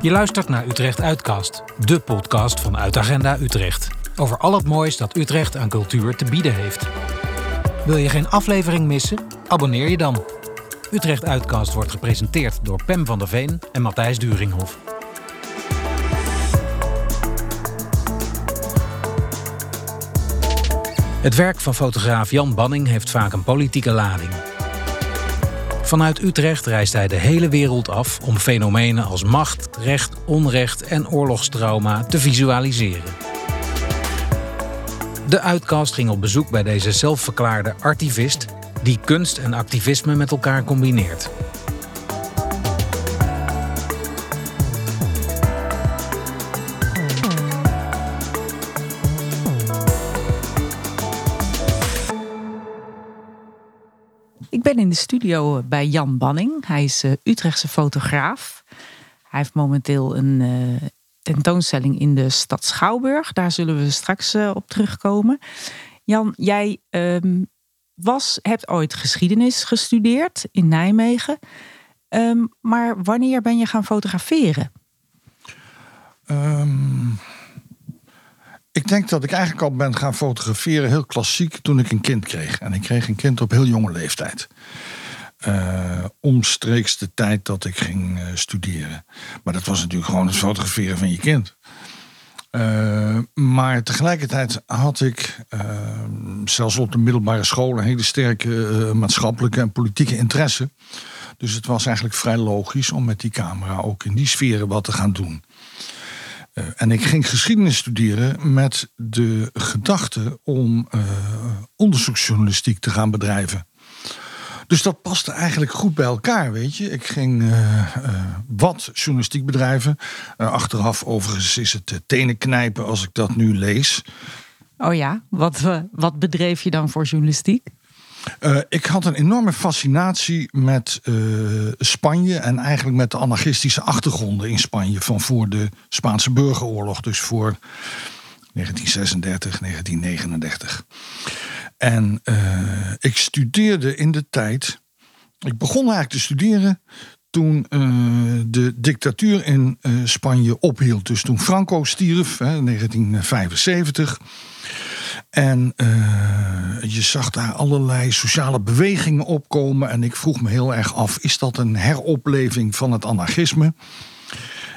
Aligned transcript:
Je 0.00 0.10
luistert 0.10 0.48
naar 0.48 0.66
Utrecht 0.66 1.00
Uitkast, 1.00 1.62
de 1.84 1.98
podcast 1.98 2.60
van 2.60 2.76
Uitagenda 2.76 3.38
Utrecht. 3.40 3.88
Over 4.16 4.38
al 4.38 4.54
het 4.54 4.66
moois 4.66 4.96
dat 4.96 5.16
Utrecht 5.16 5.56
aan 5.56 5.68
cultuur 5.68 6.16
te 6.16 6.24
bieden 6.24 6.54
heeft. 6.54 6.88
Wil 7.84 7.96
je 7.96 8.08
geen 8.08 8.28
aflevering 8.28 8.86
missen? 8.86 9.18
Abonneer 9.48 9.88
je 9.88 9.96
dan. 9.96 10.24
Utrecht 10.90 11.24
Uitkast 11.24 11.74
wordt 11.74 11.90
gepresenteerd 11.90 12.58
door 12.62 12.84
Pem 12.84 13.06
van 13.06 13.18
der 13.18 13.28
Veen 13.28 13.60
en 13.72 13.82
Matthijs 13.82 14.18
Duringhof. 14.18 14.78
Het 21.20 21.34
werk 21.34 21.60
van 21.60 21.74
fotograaf 21.74 22.30
Jan 22.30 22.54
Banning 22.54 22.86
heeft 22.86 23.10
vaak 23.10 23.32
een 23.32 23.44
politieke 23.44 23.90
lading. 23.90 24.30
Vanuit 25.88 26.22
Utrecht 26.22 26.66
reist 26.66 26.92
hij 26.92 27.08
de 27.08 27.16
hele 27.16 27.48
wereld 27.48 27.88
af 27.88 28.18
om 28.24 28.38
fenomenen 28.38 29.04
als 29.04 29.24
macht, 29.24 29.68
recht, 29.80 30.12
onrecht 30.26 30.82
en 30.82 31.08
oorlogstrauma 31.08 32.04
te 32.04 32.18
visualiseren. 32.18 33.12
De 35.28 35.40
uitkast 35.40 35.94
ging 35.94 36.10
op 36.10 36.20
bezoek 36.20 36.50
bij 36.50 36.62
deze 36.62 36.92
zelfverklaarde 36.92 37.74
artivist 37.80 38.46
die 38.82 38.98
kunst 39.04 39.38
en 39.38 39.54
activisme 39.54 40.14
met 40.14 40.30
elkaar 40.30 40.64
combineert. 40.64 41.30
Studio 54.98 55.62
bij 55.62 55.86
Jan 55.86 56.18
Banning. 56.18 56.66
Hij 56.66 56.84
is 56.84 57.04
uh, 57.04 57.12
Utrechtse 57.22 57.68
fotograaf. 57.68 58.64
Hij 59.28 59.40
heeft 59.40 59.54
momenteel 59.54 60.16
een 60.16 60.40
uh, 60.40 60.88
tentoonstelling 61.22 61.98
in 61.98 62.14
de 62.14 62.28
stad 62.28 62.64
Schouwburg. 62.64 63.32
Daar 63.32 63.52
zullen 63.52 63.76
we 63.76 63.90
straks 63.90 64.34
uh, 64.34 64.50
op 64.54 64.68
terugkomen. 64.68 65.38
Jan, 66.04 66.34
jij 66.36 66.78
um, 66.90 67.46
was, 67.94 68.38
hebt 68.42 68.68
ooit 68.68 68.94
geschiedenis 68.94 69.64
gestudeerd 69.64 70.44
in 70.50 70.68
Nijmegen. 70.68 71.38
Um, 72.08 72.52
maar 72.60 73.02
wanneer 73.02 73.40
ben 73.40 73.58
je 73.58 73.66
gaan 73.66 73.84
fotograferen? 73.84 74.72
Um, 76.30 77.18
ik 78.78 78.88
denk 78.88 79.08
dat 79.08 79.24
ik 79.24 79.32
eigenlijk 79.32 79.62
al 79.62 79.76
ben 79.76 79.96
gaan 79.96 80.14
fotograferen, 80.14 80.88
heel 80.88 81.04
klassiek, 81.04 81.58
toen 81.62 81.78
ik 81.78 81.90
een 81.90 82.00
kind 82.00 82.24
kreeg. 82.24 82.58
En 82.58 82.72
ik 82.72 82.80
kreeg 82.80 83.08
een 83.08 83.16
kind 83.16 83.40
op 83.40 83.50
heel 83.50 83.66
jonge 83.66 83.92
leeftijd. 83.92 84.48
Uh, 85.46 86.04
omstreeks 86.20 86.98
de 86.98 87.14
tijd 87.14 87.44
dat 87.44 87.64
ik 87.64 87.78
ging 87.78 88.18
uh, 88.18 88.24
studeren. 88.34 89.04
Maar 89.44 89.52
dat 89.52 89.64
was 89.64 89.80
natuurlijk 89.80 90.10
gewoon 90.10 90.26
het 90.26 90.36
fotograferen 90.36 90.98
van 90.98 91.10
je 91.10 91.18
kind. 91.18 91.56
Uh, 92.50 93.18
maar 93.34 93.82
tegelijkertijd 93.82 94.62
had 94.66 95.00
ik, 95.00 95.36
zelfs 96.44 96.76
op 96.76 96.92
de 96.92 96.98
middelbare 96.98 97.44
school, 97.44 97.78
een 97.78 97.84
hele 97.84 98.02
sterke 98.02 98.48
maatschappelijke 98.94 99.60
en 99.60 99.72
politieke 99.72 100.16
interesse. 100.16 100.70
Dus 101.36 101.52
het 101.52 101.66
was 101.66 101.86
eigenlijk 101.86 102.16
vrij 102.16 102.36
logisch 102.36 102.90
om 102.90 103.04
met 103.04 103.20
die 103.20 103.30
camera 103.30 103.76
ook 103.76 104.04
in 104.04 104.14
die 104.14 104.26
sferen 104.26 104.68
wat 104.68 104.84
te 104.84 104.92
gaan 104.92 105.12
doen. 105.12 105.42
Uh, 106.58 106.64
en 106.76 106.90
ik 106.90 107.04
ging 107.04 107.28
geschiedenis 107.28 107.76
studeren 107.76 108.52
met 108.52 108.90
de 108.96 109.50
gedachte 109.52 110.40
om 110.44 110.88
uh, 110.94 111.00
onderzoeksjournalistiek 111.76 112.78
te 112.78 112.90
gaan 112.90 113.10
bedrijven. 113.10 113.66
Dus 114.66 114.82
dat 114.82 115.02
paste 115.02 115.32
eigenlijk 115.32 115.72
goed 115.72 115.94
bij 115.94 116.04
elkaar, 116.04 116.52
weet 116.52 116.76
je. 116.76 116.90
Ik 116.90 117.06
ging 117.06 117.42
uh, 117.42 117.94
wat 118.46 118.90
journalistiek 118.92 119.46
bedrijven. 119.46 119.96
achteraf 120.36 121.04
overigens 121.04 121.58
is 121.58 121.72
het 121.72 122.02
tenen 122.06 122.38
knijpen 122.38 122.86
als 122.86 123.02
ik 123.02 123.10
dat 123.12 123.36
nu 123.36 123.58
lees. 123.58 124.04
Oh 124.78 124.94
ja, 124.94 125.22
wat, 125.30 125.60
wat 125.92 126.18
bedreef 126.18 126.62
je 126.62 126.70
dan 126.70 126.88
voor 126.88 127.04
journalistiek? 127.04 127.68
Uh, 128.40 128.60
ik 128.68 128.84
had 128.86 129.04
een 129.04 129.14
enorme 129.14 129.52
fascinatie 129.52 130.48
met 130.52 131.00
uh, 131.04 131.72
Spanje 131.78 132.36
en 132.36 132.58
eigenlijk 132.58 132.96
met 132.96 133.10
de 133.10 133.16
anarchistische 133.16 133.80
achtergronden 133.80 134.50
in 134.50 134.58
Spanje 134.58 135.00
van 135.00 135.20
voor 135.20 135.48
de 135.48 135.68
Spaanse 135.88 136.30
burgeroorlog, 136.30 137.00
dus 137.00 137.20
voor 137.20 137.56
1936, 138.52 139.58
1939. 139.58 140.84
En 141.76 142.20
uh, 142.24 142.92
ik 142.98 143.16
studeerde 143.16 143.96
in 143.96 144.10
de 144.10 144.26
tijd. 144.30 144.80
Ik 145.38 145.58
begon 145.58 145.82
eigenlijk 145.82 146.10
te 146.10 146.20
studeren 146.20 146.82
toen 147.30 147.66
de 148.46 148.72
dictatuur 148.76 149.46
in 149.46 149.78
Spanje 150.04 150.58
ophield. 150.58 151.06
Dus 151.06 151.22
toen 151.22 151.40
Franco 151.40 151.84
stierf, 151.84 152.38
hè, 152.38 152.64
1975. 152.64 154.18
En 155.30 155.72
uh, 155.76 156.82
je 156.82 157.02
zag 157.02 157.30
daar 157.30 157.52
allerlei 157.52 158.12
sociale 158.12 158.60
bewegingen 158.60 159.24
opkomen. 159.24 159.90
En 159.90 160.02
ik 160.02 160.16
vroeg 160.16 160.40
me 160.40 160.50
heel 160.50 160.74
erg 160.74 160.94
af: 160.94 161.18
is 161.18 161.38
dat 161.38 161.58
een 161.58 161.76
heropleving 161.76 162.76
van 162.76 162.92
het 162.92 163.04
anarchisme? 163.04 163.74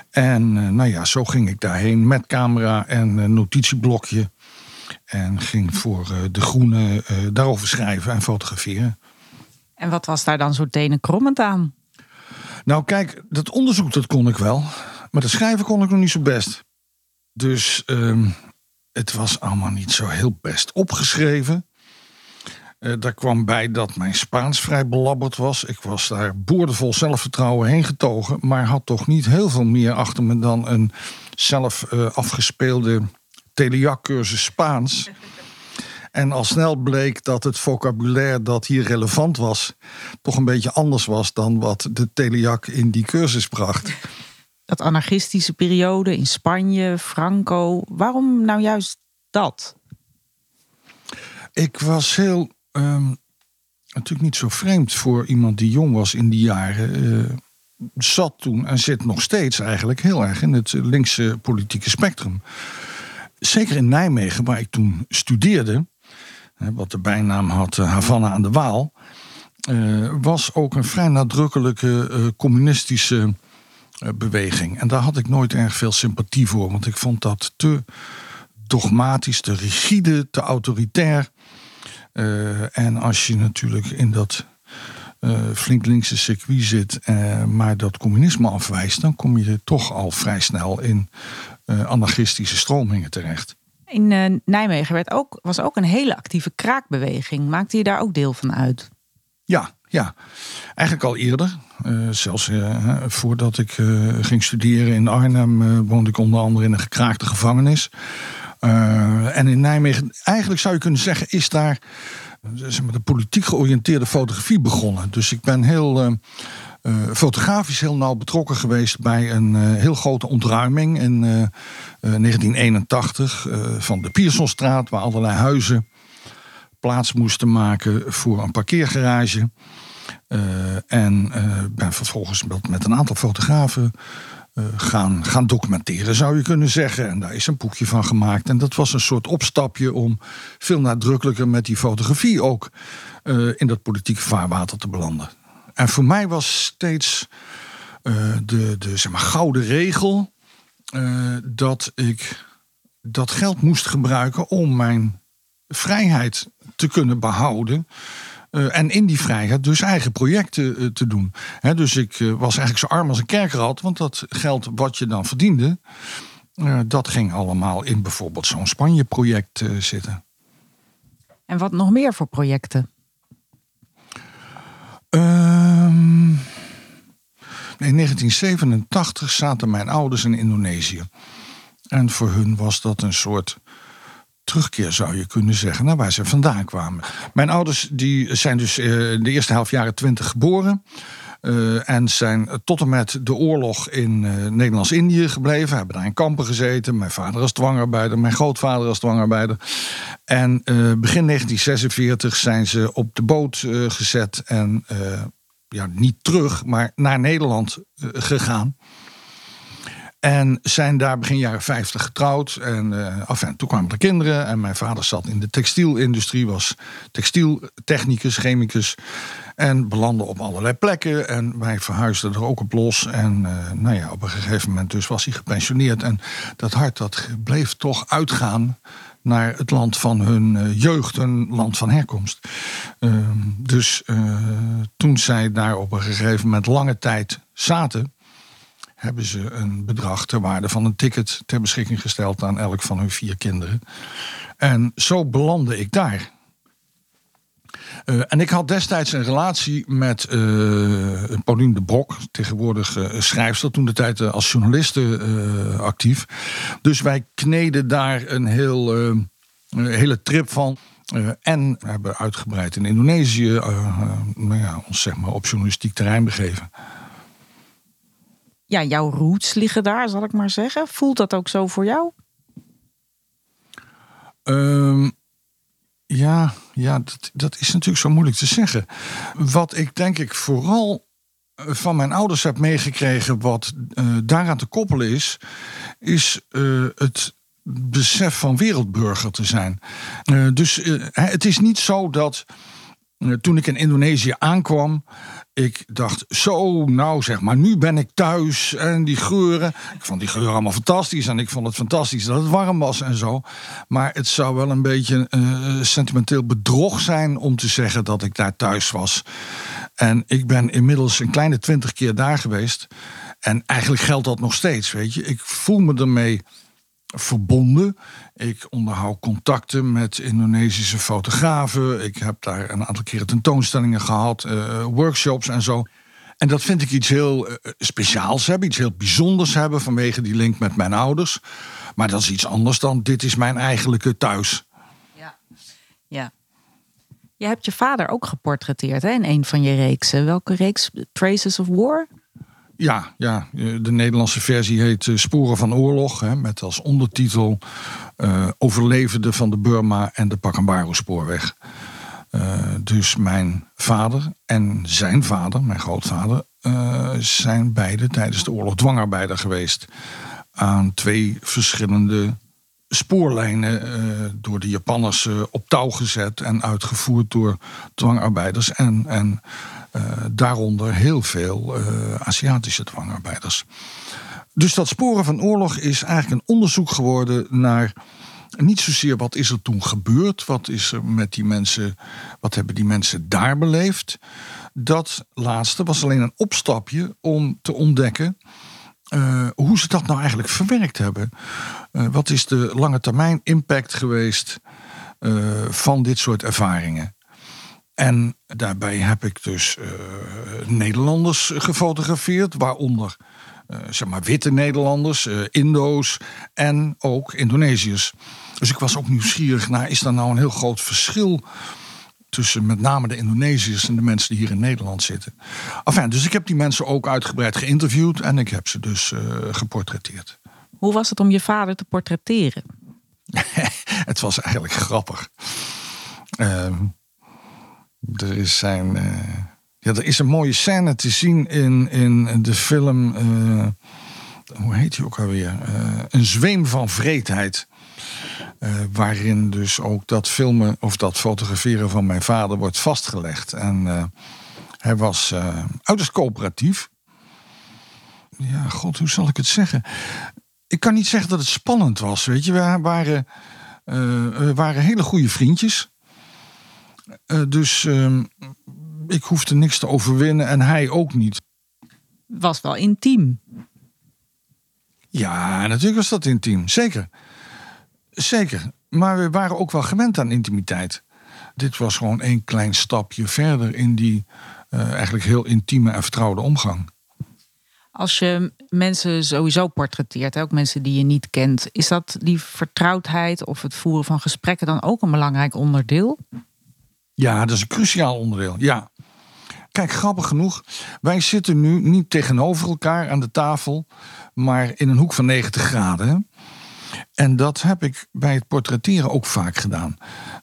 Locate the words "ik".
1.49-1.59, 14.27-14.37, 15.83-15.89, 25.63-25.81, 51.53-51.79, 64.59-64.69, 75.17-75.27, 76.87-76.97, 103.57-103.77, 106.09-106.17, 115.31-115.41, 151.95-152.45, 161.95-162.19, 245.79-245.91, 248.39-248.49, 270.23-270.31, 279.77-279.95, 280.19-280.33, 293.57-293.67, 295.53-295.83, 297.97-298.09, 299.67-300.05, 301.39-301.49, 308.23-308.35, 310.27-310.47, 315.23-315.39, 318.35-318.65, 322.03-322.17, 326.81-326.91, 399.23-399.43, 408.69-408.77, 416.25-416.33, 418.37-418.49, 449.27-449.37, 450.67-450.79, 459.07-459.23, 497.83-498.07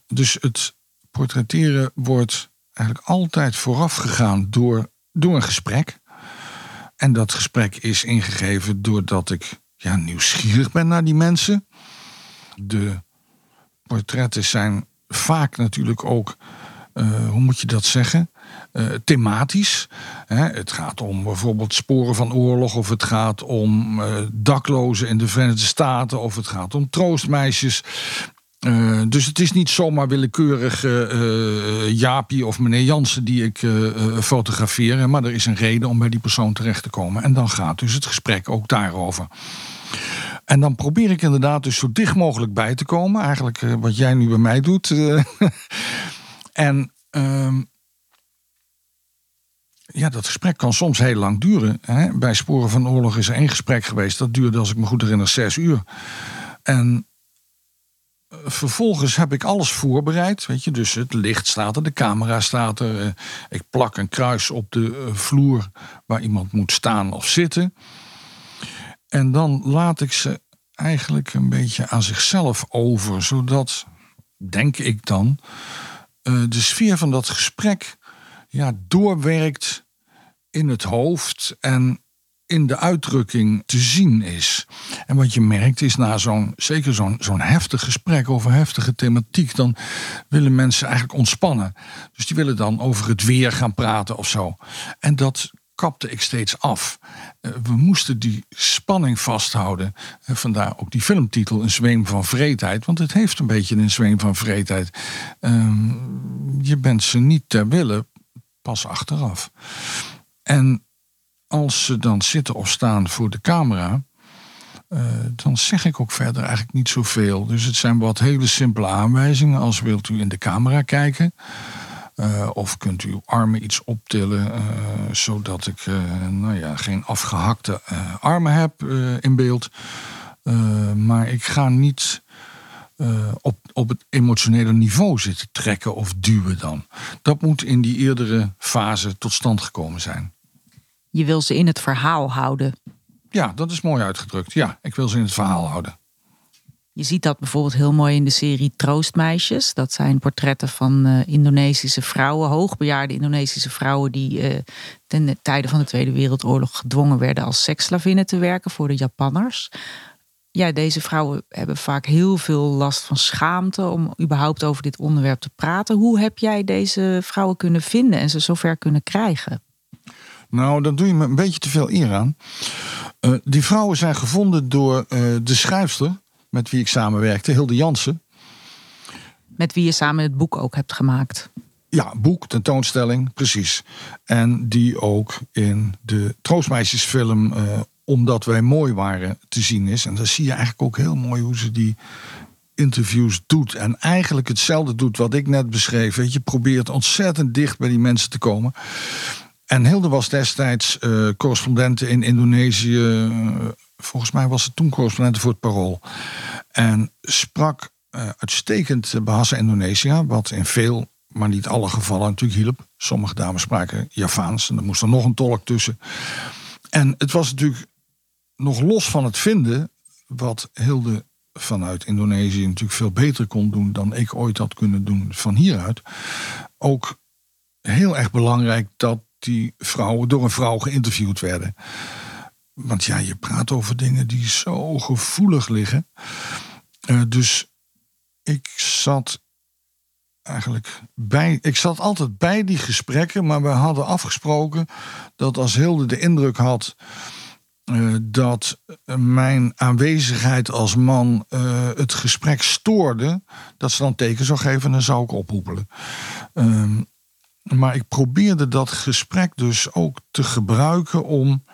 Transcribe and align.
Dus 0.06 0.36
het 0.40 0.76
portretteren 1.10 1.90
wordt 1.94 2.50
eigenlijk 2.72 3.08
altijd 3.08 3.56
voorafgegaan 3.56 4.46
door, 4.50 4.90
door 5.12 5.34
een 5.34 5.42
gesprek. 5.42 5.98
En 6.96 7.12
dat 7.12 7.32
gesprek 7.32 7.76
is 7.76 8.04
ingegeven 8.04 8.82
doordat 8.82 9.30
ik 9.30 9.50
ja, 9.76 9.96
nieuwsgierig 9.96 10.72
ben 10.72 10.88
naar 10.88 11.04
die 11.04 11.14
mensen. 11.14 11.66
De 12.56 13.02
portretten 13.82 14.44
zijn 14.44 14.86
vaak 15.08 15.56
natuurlijk 15.56 16.04
ook, 16.04 16.36
hoe 17.06 17.40
moet 17.40 17.60
je 17.60 17.66
dat 17.66 17.84
zeggen? 17.84 18.30
Eh, 18.72 18.84
thematisch. 19.04 19.88
Hè? 20.26 20.44
Het 20.44 20.72
gaat 20.72 21.00
om 21.00 21.22
bijvoorbeeld 21.22 21.74
sporen 21.74 22.14
van 22.14 22.32
oorlog, 22.32 22.74
of 22.74 22.88
het 22.88 23.02
gaat 23.02 23.42
om 23.42 24.00
eh, 24.02 24.14
daklozen 24.32 25.08
in 25.08 25.18
de 25.18 25.28
Verenigde 25.28 25.60
Staten, 25.60 26.20
of 26.20 26.36
het 26.36 26.46
gaat 26.46 26.74
om 26.74 26.90
troostmeisjes. 26.90 27.84
Eh, 28.58 29.02
dus 29.08 29.26
het 29.26 29.38
is 29.38 29.52
niet 29.52 29.68
zomaar 29.68 30.08
willekeurig 30.08 30.84
eh, 30.84 31.02
eh, 31.02 31.98
Jaapie 31.98 32.46
of 32.46 32.58
meneer 32.58 32.82
Jansen 32.82 33.24
die 33.24 33.44
ik 33.44 33.62
eh, 33.62 33.86
eh, 33.86 34.18
fotografeer. 34.22 35.10
Maar 35.10 35.24
er 35.24 35.32
is 35.32 35.46
een 35.46 35.54
reden 35.54 35.88
om 35.88 35.98
bij 35.98 36.08
die 36.08 36.20
persoon 36.20 36.52
terecht 36.52 36.82
te 36.82 36.90
komen. 36.90 37.22
En 37.22 37.32
dan 37.32 37.48
gaat 37.48 37.78
dus 37.78 37.94
het 37.94 38.06
gesprek 38.06 38.48
ook 38.48 38.68
daarover. 38.68 39.26
En 40.44 40.60
dan 40.60 40.74
probeer 40.74 41.10
ik 41.10 41.22
inderdaad 41.22 41.62
dus 41.62 41.76
zo 41.76 41.88
dicht 41.92 42.14
mogelijk 42.14 42.54
bij 42.54 42.74
te 42.74 42.84
komen. 42.84 43.22
Eigenlijk 43.22 43.62
eh, 43.62 43.74
wat 43.78 43.96
jij 43.96 44.14
nu 44.14 44.28
bij 44.28 44.38
mij 44.38 44.60
doet. 44.60 44.88
en 46.58 46.92
ehm, 47.10 47.62
ja, 49.84 50.08
dat 50.08 50.26
gesprek 50.26 50.56
kan 50.56 50.72
soms 50.72 50.98
heel 50.98 51.14
lang 51.14 51.40
duren. 51.40 51.78
Hè? 51.80 52.18
Bij 52.18 52.34
Sporen 52.34 52.70
van 52.70 52.88
Oorlog 52.88 53.16
is 53.16 53.28
er 53.28 53.34
één 53.34 53.48
gesprek 53.48 53.84
geweest. 53.84 54.18
Dat 54.18 54.34
duurde, 54.34 54.58
als 54.58 54.70
ik 54.70 54.76
me 54.76 54.86
goed 54.86 55.02
herinner, 55.02 55.28
zes 55.28 55.56
uur. 55.56 55.82
En 56.62 57.06
eh, 58.28 58.38
vervolgens 58.44 59.16
heb 59.16 59.32
ik 59.32 59.44
alles 59.44 59.72
voorbereid. 59.72 60.46
Weet 60.46 60.64
je, 60.64 60.70
dus 60.70 60.94
het 60.94 61.14
licht 61.14 61.46
staat 61.46 61.76
er, 61.76 61.82
de 61.82 61.92
camera 61.92 62.40
staat 62.40 62.80
er. 62.80 63.00
eh, 63.00 63.12
Ik 63.48 63.62
plak 63.70 63.96
een 63.96 64.08
kruis 64.08 64.50
op 64.50 64.70
de 64.72 65.04
eh, 65.08 65.14
vloer 65.14 65.70
waar 66.06 66.20
iemand 66.22 66.52
moet 66.52 66.72
staan 66.72 67.12
of 67.12 67.26
zitten. 67.26 67.74
En 69.08 69.32
dan 69.32 69.62
laat 69.64 70.00
ik 70.00 70.12
ze 70.12 70.40
eigenlijk 70.74 71.34
een 71.34 71.48
beetje 71.48 71.88
aan 71.88 72.02
zichzelf 72.02 72.64
over, 72.68 73.22
zodat, 73.22 73.86
denk 74.36 74.76
ik 74.78 75.06
dan, 75.06 75.38
eh, 76.28 76.42
de 76.48 76.60
sfeer 76.60 76.98
van 76.98 77.10
dat 77.10 77.28
gesprek 77.28 77.96
ja, 78.48 78.72
doorwerkt 78.88 79.86
in 80.50 80.68
het 80.68 80.82
hoofd 80.82 81.56
en 81.60 82.02
in 82.46 82.66
de 82.66 82.78
uitdrukking 82.78 83.62
te 83.66 83.78
zien 83.78 84.22
is. 84.22 84.66
En 85.06 85.16
wat 85.16 85.34
je 85.34 85.40
merkt 85.40 85.80
is 85.80 85.96
na 85.96 86.18
zo'n, 86.18 86.52
zeker 86.56 86.94
zo'n, 86.94 87.16
zo'n 87.18 87.40
heftig 87.40 87.84
gesprek 87.84 88.30
over 88.30 88.52
heftige 88.52 88.94
thematiek, 88.94 89.54
dan 89.54 89.76
willen 90.28 90.54
mensen 90.54 90.86
eigenlijk 90.86 91.18
ontspannen. 91.18 91.72
Dus 92.12 92.26
die 92.26 92.36
willen 92.36 92.56
dan 92.56 92.80
over 92.80 93.08
het 93.08 93.24
weer 93.24 93.52
gaan 93.52 93.74
praten 93.74 94.16
of 94.16 94.28
zo. 94.28 94.56
En 94.98 95.16
dat 95.16 95.50
kapte 95.78 96.10
ik 96.10 96.20
steeds 96.20 96.58
af. 96.58 96.98
Eh, 97.40 97.50
We 97.62 97.72
moesten 97.76 98.18
die 98.18 98.44
spanning 98.48 99.20
vasthouden. 99.20 99.94
Eh, 100.24 100.36
Vandaar 100.36 100.74
ook 100.76 100.90
die 100.90 101.00
filmtitel, 101.00 101.62
Een 101.62 101.70
zweem 101.70 102.06
van 102.06 102.24
vreedheid. 102.24 102.84
Want 102.84 102.98
het 102.98 103.12
heeft 103.12 103.38
een 103.38 103.46
beetje 103.46 103.76
een 103.76 103.90
zweem 103.90 104.20
van 104.20 104.36
vreedheid. 104.36 104.90
Ehm, 105.40 105.88
je 106.62 106.76
bent 106.76 107.02
ze 107.02 107.18
niet 107.18 107.44
ter 107.46 107.68
wille, 107.68 108.06
pas 108.62 108.86
achteraf. 108.86 109.50
En 110.42 110.84
als 111.46 111.84
ze 111.84 111.98
dan 111.98 112.22
zitten 112.22 112.54
of 112.54 112.68
staan 112.68 113.08
voor 113.08 113.30
de 113.30 113.40
camera, 113.40 114.02
eh, 114.88 115.00
dan 115.34 115.56
zeg 115.56 115.84
ik 115.84 116.00
ook 116.00 116.12
verder 116.12 116.42
eigenlijk 116.42 116.72
niet 116.72 116.88
zoveel. 116.88 117.46
Dus 117.46 117.64
het 117.64 117.76
zijn 117.76 117.98
wat 117.98 118.18
hele 118.18 118.46
simpele 118.46 118.86
aanwijzingen. 118.86 119.60
Als 119.60 119.80
wilt 119.80 120.08
u 120.08 120.20
in 120.20 120.28
de 120.28 120.38
camera 120.38 120.82
kijken. 120.82 121.32
Eh, 122.18 122.50
of 122.52 122.76
kunt 122.76 123.02
u 123.02 123.10
uw 123.10 123.22
armen 123.24 123.64
iets 123.64 123.84
optillen, 123.84 124.52
eh, 124.52 124.60
zodat 125.12 125.66
ik 125.66 125.80
eh, 125.86 126.28
nou 126.28 126.54
ja, 126.54 126.76
geen 126.76 127.04
afgehakte 127.04 127.80
eh, 127.84 128.14
armen 128.20 128.52
heb 128.52 128.82
in 129.20 129.36
beeld. 129.36 129.68
Maar 130.94 131.28
ik 131.28 131.44
ga 131.44 131.68
niet 131.68 132.22
op, 133.40 133.58
op 133.72 133.88
het 133.88 134.04
emotionele 134.08 134.72
niveau 134.72 135.18
zitten 135.18 135.48
trekken 135.52 135.94
of 135.94 136.14
duwen 136.16 136.58
dan. 136.58 136.86
Dat 137.22 137.42
moet 137.42 137.64
in 137.64 137.80
die 137.80 137.96
eerdere 137.96 138.52
fase 138.58 139.18
tot 139.18 139.32
stand 139.32 139.60
gekomen 139.60 140.00
zijn. 140.00 140.34
Je 141.10 141.24
wil 141.24 141.42
ze 141.42 141.56
in 141.56 141.66
het 141.66 141.80
verhaal 141.80 142.32
houden. 142.32 142.74
Ja, 143.30 143.52
dat 143.54 143.70
is 143.70 143.80
mooi 143.80 144.02
uitgedrukt. 144.02 144.52
Ja, 144.52 144.78
ik 144.82 144.94
wil 144.94 145.08
ze 145.08 145.16
in 145.16 145.22
het 145.22 145.32
verhaal 145.32 145.68
houden. 145.68 145.97
Je 146.98 147.04
ziet 147.04 147.22
dat 147.22 147.38
bijvoorbeeld 147.38 147.74
heel 147.74 147.92
mooi 147.92 148.16
in 148.16 148.24
de 148.24 148.30
serie 148.30 148.72
Troostmeisjes. 148.76 149.74
Dat 149.74 149.92
zijn 149.92 150.18
portretten 150.18 150.68
van 150.68 151.06
eh, 151.06 151.26
Indonesische 151.26 152.02
vrouwen, 152.02 152.48
hoogbejaarde 152.48 153.14
Indonesische 153.14 153.70
vrouwen 153.70 154.12
die 154.12 154.40
eh, 154.40 154.58
ten 155.06 155.38
tijde 155.42 155.68
van 155.68 155.78
de 155.78 155.84
Tweede 155.84 156.12
Wereldoorlog 156.12 156.76
gedwongen 156.76 157.18
werden 157.18 157.44
als 157.44 157.62
seksslavinnen 157.62 158.26
te 158.26 158.38
werken 158.38 158.70
voor 158.70 158.88
de 158.88 158.96
Japanners. 158.96 159.70
Ja, 160.50 160.72
deze 160.72 161.00
vrouwen 161.00 161.42
hebben 161.48 161.76
vaak 161.76 162.06
heel 162.06 162.36
veel 162.36 162.62
last 162.62 163.00
van 163.00 163.16
schaamte 163.16 163.86
om 163.86 164.14
überhaupt 164.20 164.64
over 164.64 164.82
dit 164.82 164.98
onderwerp 164.98 165.40
te 165.40 165.50
praten. 165.54 165.96
Hoe 165.96 166.20
heb 166.20 166.38
jij 166.38 166.64
deze 166.64 167.18
vrouwen 167.22 167.56
kunnen 167.56 167.82
vinden 167.82 168.18
en 168.18 168.30
ze 168.30 168.38
zover 168.38 168.76
kunnen 168.76 169.02
krijgen? 169.02 169.62
Nou, 170.48 170.82
dan 170.82 170.96
doe 170.96 171.06
je 171.06 171.14
me 171.14 171.24
een 171.24 171.34
beetje 171.34 171.58
te 171.58 171.68
veel 171.68 171.90
eer 171.90 172.14
aan. 172.14 172.36
Eh, 173.20 173.32
die 173.44 173.64
vrouwen 173.64 173.96
zijn 173.96 174.14
gevonden 174.14 174.68
door 174.68 175.06
de 175.42 175.54
schrijfster 175.54 176.26
met 176.50 176.70
wie 176.70 176.80
ik 176.80 176.88
samenwerkte, 176.88 177.52
Hilde 177.52 177.74
Jansen. 177.74 178.22
Met 179.46 179.72
wie 179.72 179.84
je 179.84 179.92
samen 179.92 180.22
het 180.22 180.36
boek 180.36 180.56
ook 180.56 180.74
hebt 180.74 180.92
gemaakt. 180.92 181.50
Ja, 181.88 182.14
boek, 182.16 182.46
tentoonstelling, 182.46 183.32
precies. 183.34 183.82
En 184.24 184.68
die 184.68 185.00
ook 185.00 185.38
in 185.52 185.94
de 186.00 186.36
Troostmeisjesfilm 186.42 187.52
eh, 187.52 187.80
Omdat 188.04 188.44
wij 188.44 188.62
mooi 188.62 188.92
waren 188.92 189.38
te 189.48 189.60
zien 189.60 189.86
is. 189.86 190.06
En 190.06 190.14
dan 190.14 190.26
zie 190.26 190.44
je 190.44 190.50
eigenlijk 190.50 190.82
ook 190.82 190.96
heel 190.96 191.16
mooi 191.16 191.42
hoe 191.42 191.56
ze 191.56 191.70
die 191.70 191.96
interviews 192.74 193.42
doet. 193.46 193.74
En 193.74 193.98
eigenlijk 193.98 194.48
hetzelfde 194.48 194.94
doet 194.94 195.16
wat 195.16 195.34
ik 195.34 195.46
net 195.46 195.70
beschreef. 195.70 196.16
Weet 196.16 196.32
je, 196.32 196.40
probeert 196.40 196.88
ontzettend 196.88 197.54
dicht 197.54 197.78
bij 197.78 197.88
die 197.88 197.98
mensen 197.98 198.30
te 198.30 198.38
komen. 198.38 198.72
En 199.66 199.86
Hilde 199.86 200.08
was 200.08 200.28
destijds 200.28 200.98
eh 200.98 201.28
correspondente 201.36 202.08
in 202.08 202.22
Indonesië. 202.22 203.30
Eh, 203.98 204.06
volgens 204.06 204.32
mij 204.32 204.48
was 204.48 204.62
ze 204.62 204.74
toen 204.74 204.88
correspondente 204.88 205.40
voor 205.40 205.50
het 205.50 205.60
Parool. 205.60 206.00
En 206.68 207.12
sprak 207.20 207.90
eh, 208.10 208.28
uitstekend 208.36 209.24
Bahasa 209.24 209.56
Indonesia, 209.56 210.26
wat 210.26 210.50
in 210.50 210.64
veel, 210.64 211.06
maar 211.26 211.48
niet 211.48 211.66
alle 211.66 211.88
gevallen 211.88 212.28
natuurlijk 212.28 212.60
hielp. 212.60 212.86
Sommige 212.96 213.34
dames 213.34 213.62
spraken 213.62 214.06
Javaans 214.10 214.70
en 214.70 214.76
er 214.76 214.82
moest 214.82 215.02
er 215.02 215.08
nog 215.08 215.24
een 215.24 215.34
tolk 215.34 215.64
tussen. 215.64 215.98
En 216.90 217.14
het 217.18 217.32
was 217.32 217.50
natuurlijk 217.50 217.86
nog 218.56 218.80
los 218.80 219.10
van 219.10 219.24
het 219.24 219.38
vinden, 219.38 219.90
wat 220.26 220.70
Hilde 220.72 221.26
vanuit 221.52 222.04
Indonesië 222.04 222.66
natuurlijk 222.66 222.98
veel 222.98 223.10
beter 223.10 223.46
kon 223.46 223.70
doen 223.70 223.92
dan 223.92 224.14
ik 224.14 224.34
ooit 224.34 224.58
had 224.58 224.74
kunnen 224.74 225.04
doen 225.04 225.28
van 225.30 225.54
hieruit. 225.54 226.02
Ook 226.78 227.18
heel 227.80 228.16
erg 228.16 228.30
belangrijk 228.30 228.88
dat 228.96 229.20
die 229.38 229.74
vrouwen 229.78 230.28
door 230.28 230.42
een 230.44 230.50
vrouw 230.50 230.78
geïnterviewd 230.78 231.40
werden. 231.40 231.74
Want 232.78 233.04
ja, 233.04 233.16
je 233.16 233.36
praat 233.36 233.70
over 233.70 233.96
dingen 233.96 234.26
die 234.26 234.48
zo 234.48 234.98
gevoelig 234.98 235.68
liggen. 235.68 236.08
Uh, 237.10 237.22
dus 237.28 237.72
ik 238.42 238.68
zat 238.76 239.42
eigenlijk 240.42 241.02
bij. 241.14 241.58
Ik 241.60 241.76
zat 241.76 242.00
altijd 242.00 242.38
bij 242.38 242.64
die 242.64 242.78
gesprekken, 242.78 243.46
maar 243.46 243.62
we 243.62 243.68
hadden 243.68 244.06
afgesproken 244.06 244.86
dat 245.36 245.56
als 245.56 245.74
Hilde 245.74 246.06
de 246.06 246.18
indruk 246.18 246.56
had. 246.56 246.96
Uh, 247.84 248.16
dat 248.22 248.80
mijn 249.16 249.72
aanwezigheid 249.76 250.70
als 250.70 250.96
man 250.96 251.44
uh, 251.48 251.88
het 251.94 252.14
gesprek 252.14 252.62
stoorde, 252.62 253.42
dat 253.76 253.90
ze 253.90 254.02
dan 254.02 254.14
teken 254.14 254.44
zou 254.44 254.58
geven 254.58 254.82
en 254.82 254.92
dan 254.92 255.02
zou 255.02 255.22
ik 255.22 255.32
ophoepelen. 255.32 255.88
Uh, 256.54 256.98
maar 257.62 257.94
ik 257.94 258.08
probeerde 258.08 258.68
dat 258.68 258.90
gesprek 258.90 259.52
dus 259.54 259.92
ook 259.92 260.20
te 260.30 260.42
gebruiken 260.42 261.24
om 261.24 261.64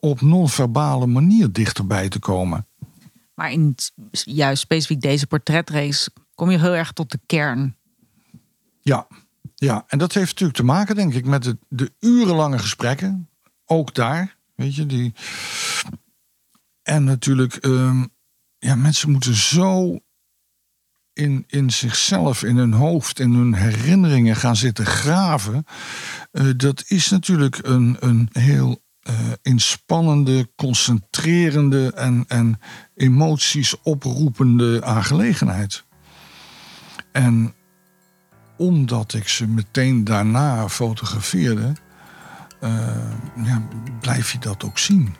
op 0.00 0.20
non-verbale 0.20 1.06
manier 1.06 1.52
dichterbij 1.52 2.08
te 2.08 2.18
komen. 2.18 2.66
Maar 3.34 3.52
in 3.52 3.74
juist 4.10 4.62
specifiek 4.62 5.00
deze 5.00 5.26
portretrace 5.26 6.10
kom 6.34 6.50
je 6.50 6.58
heel 6.58 6.74
erg 6.74 6.92
tot 6.92 7.10
de 7.10 7.20
kern. 7.26 7.76
Ja, 8.80 9.06
ja. 9.54 9.84
en 9.86 9.98
dat 9.98 10.12
heeft 10.12 10.30
natuurlijk 10.30 10.58
te 10.58 10.64
maken, 10.64 10.94
denk 10.94 11.14
ik, 11.14 11.24
met 11.24 11.42
de, 11.42 11.58
de 11.68 11.92
urenlange 12.00 12.58
gesprekken. 12.58 13.28
Ook 13.64 13.94
daar, 13.94 14.36
weet 14.54 14.74
je, 14.74 14.86
die. 14.86 15.14
En 16.82 17.04
natuurlijk, 17.04 17.64
um, 17.64 18.08
ja, 18.58 18.74
mensen 18.74 19.10
moeten 19.10 19.34
zo 19.34 19.98
in, 21.12 21.44
in 21.46 21.70
zichzelf, 21.70 22.42
in 22.42 22.56
hun 22.56 22.72
hoofd, 22.72 23.18
in 23.18 23.32
hun 23.32 23.54
herinneringen 23.54 24.36
gaan 24.36 24.56
zitten 24.56 24.86
graven. 24.86 25.64
Uh, 26.32 26.50
dat 26.56 26.84
is 26.86 27.10
natuurlijk 27.10 27.58
een, 27.62 27.96
een 28.00 28.28
heel 28.32 28.82
inspannende, 29.42 30.50
concentrerende 30.56 31.92
en, 31.92 32.24
en 32.28 32.60
emoties 32.94 33.82
oproepende 33.82 34.84
aangelegenheid. 34.84 35.84
En 37.12 37.54
omdat 38.56 39.14
ik 39.14 39.28
ze 39.28 39.46
meteen 39.46 40.04
daarna 40.04 40.68
fotografeerde, 40.68 41.72
uh, 42.60 42.70
ja, 43.44 43.62
blijf 44.00 44.32
je 44.32 44.38
dat 44.38 44.64
ook 44.64 44.78
zien. 44.78 45.14